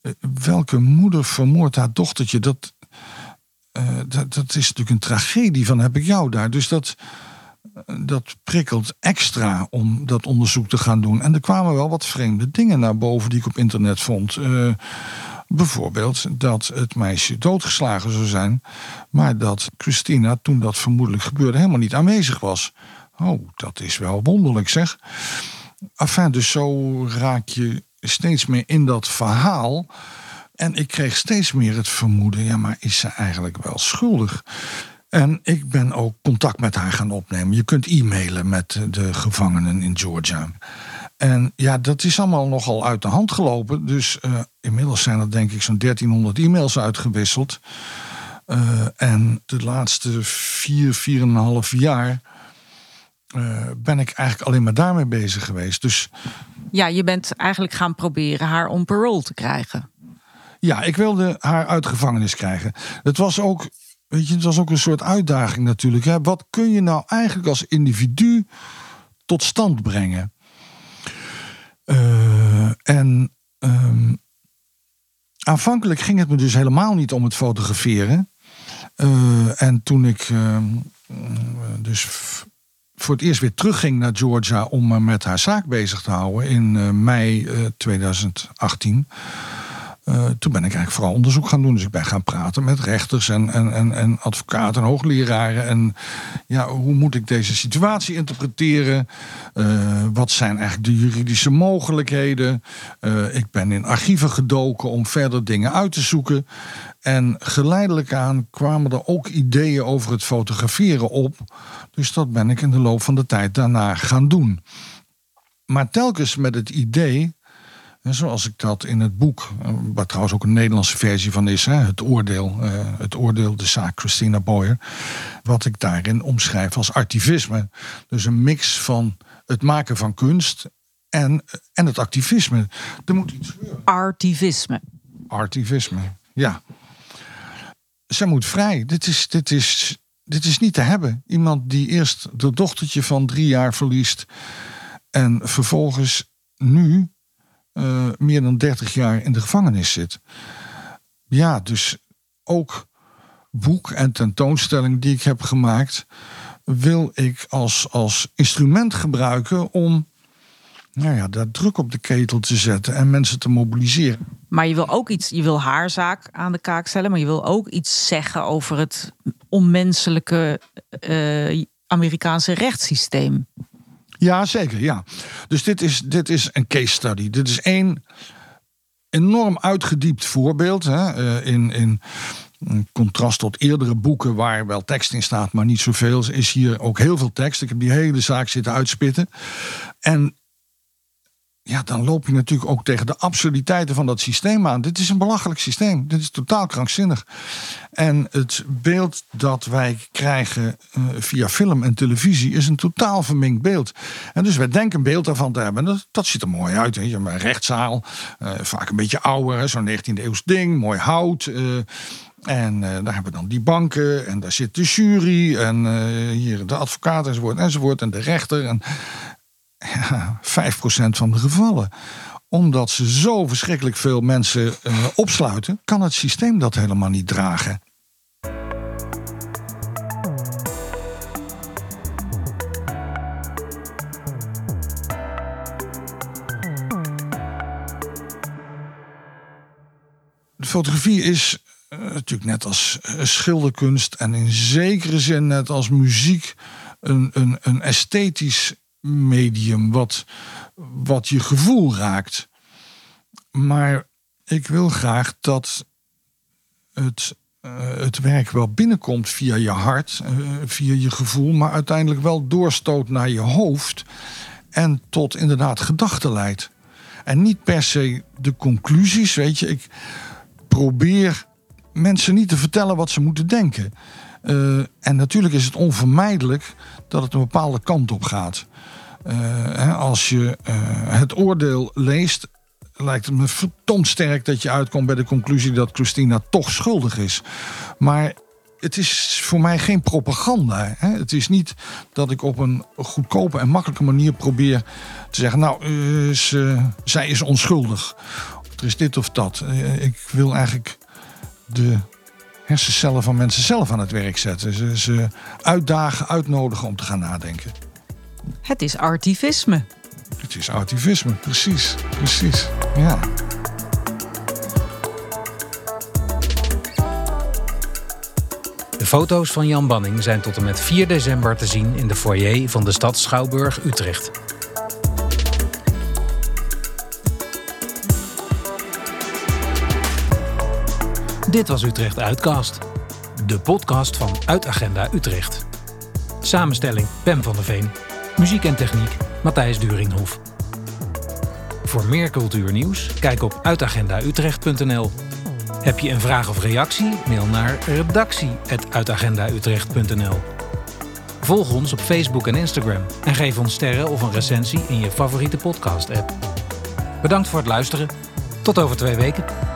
Eh, 0.00 0.12
welke 0.44 0.78
moeder 0.78 1.24
vermoordt 1.24 1.76
haar 1.76 1.92
dochtertje? 1.92 2.38
Dat, 2.38 2.72
uh, 3.78 3.98
dat, 4.06 4.34
dat 4.34 4.54
is 4.54 4.68
natuurlijk 4.68 4.90
een 4.90 4.98
tragedie 4.98 5.66
van 5.66 5.78
heb 5.78 5.96
ik 5.96 6.04
jou 6.04 6.30
daar. 6.30 6.50
Dus 6.50 6.68
dat, 6.68 6.94
dat 8.00 8.36
prikkelt 8.44 8.94
extra 9.00 9.66
om 9.70 10.06
dat 10.06 10.26
onderzoek 10.26 10.68
te 10.68 10.78
gaan 10.78 11.00
doen. 11.00 11.22
En 11.22 11.34
er 11.34 11.40
kwamen 11.40 11.74
wel 11.74 11.88
wat 11.88 12.06
vreemde 12.06 12.50
dingen 12.50 12.80
naar 12.80 12.98
boven 12.98 13.30
die 13.30 13.38
ik 13.38 13.46
op 13.46 13.58
internet 13.58 14.00
vond. 14.00 14.36
Uh, 14.36 14.74
bijvoorbeeld 15.46 16.40
dat 16.40 16.70
het 16.74 16.94
meisje 16.94 17.38
doodgeslagen 17.38 18.12
zou 18.12 18.26
zijn, 18.26 18.62
maar 19.10 19.38
dat 19.38 19.70
Christina, 19.76 20.36
toen 20.42 20.60
dat 20.60 20.78
vermoedelijk 20.78 21.22
gebeurde, 21.22 21.58
helemaal 21.58 21.78
niet 21.78 21.94
aanwezig 21.94 22.40
was. 22.40 22.72
Oh, 23.18 23.48
dat 23.56 23.80
is 23.80 23.98
wel 23.98 24.20
wonderlijk 24.22 24.68
zeg. 24.68 24.98
Enfin, 25.96 26.30
dus 26.30 26.50
zo 26.50 27.06
raak 27.06 27.48
je 27.48 27.84
steeds 28.00 28.46
meer 28.46 28.62
in 28.66 28.86
dat 28.86 29.08
verhaal. 29.08 29.86
En 30.54 30.74
ik 30.74 30.86
kreeg 30.86 31.16
steeds 31.16 31.52
meer 31.52 31.76
het 31.76 31.88
vermoeden, 31.88 32.44
ja, 32.44 32.56
maar 32.56 32.76
is 32.80 32.98
ze 32.98 33.08
eigenlijk 33.08 33.64
wel 33.64 33.78
schuldig? 33.78 34.44
En 35.08 35.40
ik 35.42 35.68
ben 35.68 35.92
ook 35.92 36.14
contact 36.22 36.60
met 36.60 36.74
haar 36.74 36.92
gaan 36.92 37.10
opnemen. 37.10 37.56
Je 37.56 37.62
kunt 37.62 37.86
e-mailen 37.86 38.48
met 38.48 38.80
de 38.90 39.14
gevangenen 39.14 39.82
in 39.82 39.98
Georgia. 39.98 40.50
En 41.16 41.52
ja, 41.56 41.78
dat 41.78 42.04
is 42.04 42.18
allemaal 42.18 42.48
nogal 42.48 42.86
uit 42.86 43.02
de 43.02 43.08
hand 43.08 43.32
gelopen. 43.32 43.86
Dus 43.86 44.18
uh, 44.22 44.40
inmiddels 44.60 45.02
zijn 45.02 45.20
er 45.20 45.30
denk 45.30 45.52
ik 45.52 45.62
zo'n 45.62 45.78
1300 45.78 46.38
e-mails 46.38 46.78
uitgewisseld. 46.78 47.60
Uh, 48.46 48.86
en 48.96 49.42
de 49.46 49.62
laatste 49.62 50.22
vier, 50.22 50.94
vier 50.94 51.22
en 51.22 51.28
een 51.28 51.34
half 51.34 51.70
jaar 51.70 52.20
uh, 53.36 53.70
ben 53.76 53.98
ik 53.98 54.10
eigenlijk 54.10 54.48
alleen 54.48 54.62
maar 54.62 54.74
daarmee 54.74 55.06
bezig 55.06 55.44
geweest. 55.44 55.82
Dus, 55.82 56.10
ja, 56.70 56.86
je 56.86 57.04
bent 57.04 57.32
eigenlijk 57.36 57.72
gaan 57.72 57.94
proberen 57.94 58.46
haar 58.46 58.66
on 58.66 58.84
parole 58.84 59.22
te 59.22 59.34
krijgen. 59.34 59.90
Ja, 60.66 60.82
ik 60.82 60.96
wilde 60.96 61.36
haar 61.38 61.66
uit 61.66 61.86
gevangenis 61.86 62.36
krijgen. 62.36 62.72
Het 63.02 63.16
was 63.16 63.40
ook 63.40 63.68
Weet 64.12 64.28
je, 64.28 64.34
het 64.34 64.42
was 64.42 64.58
ook 64.58 64.70
een 64.70 64.78
soort 64.78 65.02
uitdaging 65.02 65.66
natuurlijk. 65.66 66.04
Hè? 66.04 66.20
Wat 66.20 66.46
kun 66.50 66.70
je 66.70 66.80
nou 66.80 67.02
eigenlijk 67.06 67.48
als 67.48 67.64
individu 67.64 68.46
tot 69.24 69.42
stand 69.42 69.82
brengen? 69.82 70.32
Uh, 71.84 72.70
en 72.82 73.34
um, 73.58 74.22
aanvankelijk 75.38 76.00
ging 76.00 76.18
het 76.18 76.28
me 76.28 76.36
dus 76.36 76.54
helemaal 76.54 76.94
niet 76.94 77.12
om 77.12 77.24
het 77.24 77.34
fotograferen. 77.34 78.30
Uh, 78.96 79.62
en 79.62 79.82
toen 79.82 80.04
ik 80.04 80.28
uh, 80.28 80.56
dus 81.78 82.08
voor 82.94 83.14
het 83.14 83.24
eerst 83.24 83.40
weer 83.40 83.54
terugging 83.54 83.98
naar 83.98 84.16
Georgia 84.16 84.64
om 84.64 84.88
me 84.88 85.00
met 85.00 85.24
haar 85.24 85.38
zaak 85.38 85.66
bezig 85.66 86.02
te 86.02 86.10
houden 86.10 86.48
in 86.48 87.04
mei 87.04 87.48
2018 87.76 89.06
uh, 90.04 90.24
toen 90.24 90.52
ben 90.52 90.64
ik 90.64 90.74
eigenlijk 90.74 90.90
vooral 90.90 91.12
onderzoek 91.14 91.48
gaan 91.48 91.62
doen. 91.62 91.74
Dus 91.74 91.84
ik 91.84 91.90
ben 91.90 92.04
gaan 92.04 92.22
praten 92.22 92.64
met 92.64 92.80
rechters 92.80 93.28
en, 93.28 93.50
en, 93.50 93.72
en, 93.72 93.92
en 93.92 94.20
advocaten 94.20 94.82
en 94.82 94.88
hoogleraren. 94.88 95.66
En 95.66 95.94
ja, 96.46 96.68
hoe 96.68 96.94
moet 96.94 97.14
ik 97.14 97.26
deze 97.26 97.54
situatie 97.54 98.14
interpreteren? 98.14 99.08
Uh, 99.54 100.04
wat 100.12 100.30
zijn 100.30 100.58
eigenlijk 100.58 100.84
de 100.84 100.98
juridische 100.98 101.50
mogelijkheden? 101.50 102.62
Uh, 103.00 103.34
ik 103.34 103.50
ben 103.50 103.72
in 103.72 103.84
archieven 103.84 104.30
gedoken 104.30 104.90
om 104.90 105.06
verder 105.06 105.44
dingen 105.44 105.72
uit 105.72 105.92
te 105.92 106.00
zoeken. 106.00 106.46
En 107.00 107.36
geleidelijk 107.38 108.12
aan 108.12 108.46
kwamen 108.50 108.90
er 108.90 109.06
ook 109.06 109.26
ideeën 109.26 109.84
over 109.84 110.12
het 110.12 110.24
fotograferen 110.24 111.10
op. 111.10 111.36
Dus 111.90 112.12
dat 112.12 112.32
ben 112.32 112.50
ik 112.50 112.60
in 112.60 112.70
de 112.70 112.78
loop 112.78 113.02
van 113.02 113.14
de 113.14 113.26
tijd 113.26 113.54
daarna 113.54 113.94
gaan 113.94 114.28
doen. 114.28 114.60
Maar 115.66 115.90
telkens 115.90 116.36
met 116.36 116.54
het 116.54 116.70
idee 116.70 117.34
zoals 118.02 118.46
ik 118.46 118.58
dat 118.58 118.84
in 118.84 119.00
het 119.00 119.18
boek, 119.18 119.52
eh, 119.62 119.72
waar 119.94 120.06
trouwens 120.06 120.34
ook 120.34 120.44
een 120.44 120.52
Nederlandse 120.52 120.96
versie 120.96 121.32
van 121.32 121.48
is, 121.48 121.66
het 121.66 122.00
oordeel, 122.00 122.58
eh, 122.60 122.98
het 122.98 123.14
oordeel, 123.14 123.56
de 123.56 123.66
zaak 123.66 124.00
Christina 124.00 124.40
Boyer, 124.40 124.78
wat 125.42 125.64
ik 125.64 125.80
daarin 125.80 126.22
omschrijf 126.22 126.76
als 126.76 126.92
activisme. 126.92 127.68
Dus 128.08 128.24
een 128.24 128.42
mix 128.42 128.80
van 128.80 129.16
het 129.46 129.62
maken 129.62 129.96
van 129.96 130.14
kunst 130.14 130.70
en, 131.08 131.44
en 131.72 131.86
het 131.86 131.98
activisme. 131.98 132.68
Er 133.04 133.14
moet 133.14 133.30
iets 133.30 133.50
gebeuren. 133.50 133.84
Artivisme. 133.84 134.80
Artivisme, 135.28 136.00
ja. 136.34 136.62
Zij 138.06 138.26
moet 138.26 138.44
vrij. 138.44 138.84
Dit 138.84 139.06
is, 139.06 139.28
dit, 139.28 139.50
is, 139.50 139.98
dit 140.24 140.44
is 140.44 140.58
niet 140.58 140.74
te 140.74 140.80
hebben. 140.80 141.22
Iemand 141.26 141.70
die 141.70 141.88
eerst 141.88 142.28
de 142.32 142.52
dochtertje 142.52 143.02
van 143.02 143.26
drie 143.26 143.46
jaar 143.46 143.74
verliest 143.74 144.24
en 145.10 145.40
vervolgens 145.42 146.30
nu 146.56 147.11
uh, 147.74 148.08
meer 148.18 148.42
dan 148.42 148.56
30 148.56 148.94
jaar 148.94 149.22
in 149.22 149.32
de 149.32 149.40
gevangenis 149.40 149.92
zit. 149.92 150.20
Ja, 151.28 151.60
dus 151.60 151.98
ook 152.44 152.86
boek 153.50 153.90
en 153.90 154.12
tentoonstelling 154.12 155.00
die 155.00 155.14
ik 155.14 155.22
heb 155.22 155.42
gemaakt, 155.42 156.06
wil 156.64 157.10
ik 157.14 157.46
als, 157.48 157.90
als 157.90 158.32
instrument 158.34 158.94
gebruiken 158.94 159.72
om 159.72 160.10
nou 160.92 161.16
ja, 161.16 161.28
daar 161.28 161.50
druk 161.50 161.78
op 161.78 161.90
de 161.90 161.98
ketel 161.98 162.40
te 162.40 162.56
zetten 162.56 162.94
en 162.94 163.10
mensen 163.10 163.38
te 163.38 163.48
mobiliseren. 163.48 164.26
Maar 164.48 164.66
je 164.66 164.74
wil 164.74 164.88
ook 164.88 165.08
iets, 165.08 165.28
je 165.28 165.42
wil 165.42 165.60
haar 165.60 165.90
zaak 165.90 166.28
aan 166.30 166.52
de 166.52 166.58
kaak 166.58 166.86
stellen, 166.86 167.10
maar 167.10 167.20
je 167.20 167.26
wil 167.26 167.46
ook 167.46 167.68
iets 167.68 168.06
zeggen 168.06 168.44
over 168.44 168.78
het 168.78 169.12
onmenselijke 169.48 170.60
uh, 171.08 171.64
Amerikaanse 171.86 172.52
rechtssysteem. 172.52 173.46
Ja, 174.22 174.44
zeker. 174.44 174.80
Ja. 174.80 175.04
Dus 175.48 175.62
dit 175.62 175.82
is, 175.82 176.00
dit 176.00 176.28
is 176.28 176.48
een 176.52 176.66
case 176.66 176.86
study. 176.86 177.30
Dit 177.30 177.48
is 177.48 177.60
één 177.60 178.04
enorm 179.08 179.58
uitgediept 179.58 180.24
voorbeeld. 180.24 180.84
Hè, 180.84 181.22
uh, 181.22 181.46
in, 181.46 181.70
in 181.70 182.00
contrast 182.92 183.38
tot 183.38 183.60
eerdere 183.60 183.94
boeken 183.94 184.34
waar 184.34 184.66
wel 184.66 184.84
tekst 184.84 185.12
in 185.12 185.22
staat, 185.22 185.52
maar 185.52 185.64
niet 185.64 185.80
zoveel, 185.80 186.30
is 186.30 186.52
hier 186.52 186.80
ook 186.80 186.98
heel 186.98 187.18
veel 187.18 187.32
tekst. 187.32 187.62
Ik 187.62 187.68
heb 187.68 187.80
die 187.80 187.90
hele 187.90 188.20
zaak 188.20 188.48
zitten 188.48 188.72
uitspitten. 188.72 189.28
En 190.00 190.36
ja, 191.64 191.82
dan 191.82 192.04
loop 192.04 192.26
je 192.26 192.32
natuurlijk 192.32 192.70
ook 192.70 192.84
tegen 192.84 193.06
de 193.06 193.16
absurditeiten 193.16 193.94
van 193.94 194.06
dat 194.06 194.20
systeem 194.20 194.66
aan. 194.66 194.80
Dit 194.80 194.98
is 194.98 195.08
een 195.08 195.18
belachelijk 195.18 195.60
systeem. 195.60 196.08
Dit 196.08 196.20
is 196.20 196.30
totaal 196.30 196.66
krankzinnig. 196.66 197.26
En 197.92 198.26
het 198.30 198.64
beeld 198.66 199.24
dat 199.30 199.64
wij 199.64 199.98
krijgen 200.12 200.76
uh, 200.98 201.04
via 201.18 201.48
film 201.48 201.82
en 201.82 201.94
televisie 201.94 202.54
is 202.54 202.68
een 202.68 202.76
totaal 202.76 203.22
verminkt 203.22 203.62
beeld. 203.62 203.92
En 204.32 204.44
dus 204.44 204.56
wij 204.56 204.68
denken 204.68 204.98
een 204.98 205.04
beeld 205.04 205.24
daarvan 205.24 205.52
te 205.52 205.60
hebben. 205.60 206.02
Dat, 206.10 206.26
ziet 206.26 206.42
er 206.42 206.48
mooi 206.48 206.74
uit. 206.74 206.96
Weet 206.96 207.10
je. 207.10 207.16
Een 207.16 207.38
rechtszaal, 207.38 208.04
uh, 208.42 208.50
vaak 208.60 208.88
een 208.88 208.96
beetje 208.96 209.20
ouder, 209.20 209.68
zo'n 209.68 209.88
19e 209.88 210.22
eeuws 210.22 210.42
ding, 210.44 210.78
mooi 210.78 210.98
hout. 210.98 211.46
Uh, 211.46 211.76
en 212.42 212.80
daar 212.80 213.14
hebben 213.14 213.32
we 213.32 213.38
dan 213.38 213.48
die 213.48 213.60
banken 213.60 214.26
en 214.26 214.40
daar 214.40 214.52
zit 214.52 214.74
de 214.74 214.82
jury 214.82 215.56
en 215.56 216.06
hier 216.30 216.66
de 216.66 216.74
advocaat 216.74 217.26
enzovoort 217.26 217.58
enzovoort 217.58 218.02
en 218.02 218.10
de 218.10 218.20
rechter. 218.20 218.66
En 218.66 218.80
ja, 219.94 220.40
5% 220.42 220.44
van 221.08 221.30
de 221.30 221.38
gevallen. 221.38 221.88
Omdat 222.48 222.90
ze 222.90 223.10
zo 223.10 223.46
verschrikkelijk 223.46 223.96
veel 223.96 224.20
mensen 224.20 224.74
uh, 224.82 225.06
opsluiten, 225.14 225.80
kan 225.84 226.00
het 226.00 226.12
systeem 226.12 226.58
dat 226.58 226.74
helemaal 226.74 227.08
niet 227.08 227.26
dragen. 227.26 227.80
De 240.56 240.68
fotografie 240.68 241.22
is 241.22 241.58
uh, 241.88 241.98
natuurlijk 241.98 242.50
net 242.50 242.64
als 242.64 242.98
uh, 243.02 243.24
schilderkunst 243.24 244.14
en 244.14 244.34
in 244.34 244.50
zekere 244.50 245.20
zin 245.20 245.46
net 245.46 245.70
als 245.70 245.88
muziek 245.88 246.54
een, 247.00 247.30
een, 247.32 247.58
een 247.60 247.82
esthetisch 247.82 248.74
medium 249.02 249.90
wat, 249.90 250.24
wat 251.04 251.28
je 251.28 251.40
gevoel 251.40 251.96
raakt. 251.96 252.48
Maar 253.50 254.08
ik 254.44 254.66
wil 254.66 254.88
graag 254.88 255.34
dat 255.40 255.86
het, 256.92 257.36
uh, 257.60 257.96
het 257.96 258.18
werk 258.18 258.50
wel 258.50 258.68
binnenkomt 258.68 259.28
via 259.28 259.54
je 259.54 259.70
hart, 259.70 260.22
uh, 260.24 260.56
via 260.64 260.94
je 260.94 261.10
gevoel, 261.10 261.52
maar 261.52 261.72
uiteindelijk 261.72 262.22
wel 262.22 262.46
doorstoot 262.46 263.08
naar 263.08 263.28
je 263.28 263.40
hoofd 263.40 264.04
en 264.70 265.02
tot 265.08 265.36
inderdaad 265.36 265.80
gedachten 265.80 266.32
leidt. 266.32 266.70
En 267.24 267.42
niet 267.42 267.64
per 267.64 267.82
se 267.82 268.22
de 268.40 268.56
conclusies, 268.56 269.34
weet 269.34 269.58
je. 269.58 269.68
Ik 269.68 269.86
probeer 270.68 271.46
mensen 271.92 272.34
niet 272.34 272.48
te 272.48 272.56
vertellen 272.56 272.96
wat 272.96 273.10
ze 273.10 273.20
moeten 273.20 273.46
denken. 273.46 273.92
Eh, 274.42 274.78
en 274.78 275.16
natuurlijk 275.16 275.54
is 275.54 275.64
het 275.64 275.76
onvermijdelijk 275.76 276.74
dat 277.12 277.22
het 277.22 277.34
een 277.34 277.40
bepaalde 277.40 277.80
kant 277.80 278.10
op 278.10 278.24
gaat. 278.24 278.66
Eh, 279.24 279.98
als 279.98 280.28
je 280.28 280.58
eh, 280.62 280.74
het 281.18 281.36
oordeel 281.36 281.90
leest, 281.94 282.48
lijkt 282.94 283.26
het 283.26 283.34
me 283.34 283.48
verdomd 283.48 284.08
sterk 284.08 284.44
dat 284.44 284.62
je 284.62 284.70
uitkomt 284.70 285.06
bij 285.06 285.14
de 285.14 285.24
conclusie 285.24 285.72
dat 285.72 285.90
Christina 285.92 286.40
toch 286.50 286.70
schuldig 286.70 287.18
is. 287.18 287.42
Maar 287.98 288.34
het 288.78 288.96
is 288.96 289.40
voor 289.42 289.60
mij 289.60 289.78
geen 289.78 290.02
propaganda. 290.02 290.94
Hè? 290.98 291.08
Het 291.08 291.32
is 291.32 291.48
niet 291.48 291.74
dat 292.12 292.30
ik 292.30 292.42
op 292.42 292.58
een 292.58 292.84
goedkope 292.96 293.58
en 293.58 293.68
makkelijke 293.68 294.04
manier 294.04 294.32
probeer 294.32 294.82
te 295.30 295.40
zeggen: 295.40 295.58
Nou, 295.58 295.84
ze, 296.34 296.86
zij 297.04 297.28
is 297.28 297.42
onschuldig. 297.42 298.16
Er 298.76 298.84
is 298.84 298.96
dit 298.96 299.16
of 299.16 299.30
dat. 299.30 299.64
Ik 299.98 300.28
wil 300.30 300.54
eigenlijk 300.54 300.98
de 301.66 301.98
hersencellen 302.72 303.22
van 303.22 303.36
mensen 303.36 303.62
zelf 303.62 303.90
aan 303.90 303.98
het 303.98 304.10
werk 304.10 304.36
zetten. 304.36 304.72
Ze, 304.74 304.98
ze 304.98 305.28
uitdagen, 305.62 306.28
uitnodigen 306.28 306.88
om 306.88 306.96
te 306.96 307.04
gaan 307.04 307.18
nadenken. 307.18 307.72
Het 308.62 308.82
is 308.82 308.96
artivisme. 308.96 309.84
Het 310.36 310.56
is 310.56 310.70
artivisme, 310.70 311.32
precies. 311.32 311.94
Precies, 312.18 312.68
ja. 312.96 313.18
De 318.98 319.06
foto's 319.06 319.50
van 319.50 319.66
Jan 319.66 319.86
Banning 319.86 320.22
zijn 320.22 320.40
tot 320.40 320.56
en 320.56 320.64
met 320.64 320.80
4 320.80 321.06
december 321.06 321.56
te 321.56 321.66
zien 321.66 321.96
in 321.96 322.08
de 322.08 322.14
foyer 322.14 322.68
van 322.68 322.84
de 322.84 322.92
stad 322.92 323.18
Schouwburg 323.18 323.84
Utrecht. 323.84 324.30
Dit 331.52 331.68
was 331.68 331.82
Utrecht 331.82 332.20
Uitcast, 332.20 332.78
de 333.46 333.60
podcast 333.60 334.16
van 334.16 334.30
Uitagenda 334.44 335.08
Utrecht. 335.14 335.66
Samenstelling 336.40 337.06
Pem 337.22 337.42
van 337.42 337.54
der 337.54 337.64
Veen, 337.64 337.90
muziek 338.36 338.64
en 338.64 338.74
techniek 338.74 339.16
Matthijs 339.42 339.78
Duringhof. 339.78 340.40
Voor 341.84 342.04
meer 342.04 342.30
cultuurnieuws 342.30 343.14
kijk 343.20 343.42
op 343.42 343.60
uitagendautrecht.nl. 343.62 345.10
Heb 345.82 345.98
je 345.98 346.10
een 346.10 346.20
vraag 346.20 346.48
of 346.48 346.62
reactie? 346.62 347.12
Mail 347.28 347.46
naar 347.46 347.78
redactie.uitagendautrecht.nl. 347.86 350.40
Volg 351.40 351.72
ons 351.72 351.92
op 351.92 352.00
Facebook 352.00 352.46
en 352.46 352.54
Instagram 352.54 353.02
en 353.24 353.34
geef 353.34 353.58
ons 353.58 353.74
sterren 353.74 354.10
of 354.10 354.22
een 354.22 354.32
recensie 354.32 354.84
in 354.88 355.00
je 355.00 355.10
favoriete 355.10 355.56
podcast-app. 355.56 356.32
Bedankt 357.22 357.48
voor 357.48 357.58
het 357.58 357.68
luisteren. 357.68 358.08
Tot 358.62 358.78
over 358.78 358.96
twee 358.96 359.16
weken. 359.16 359.71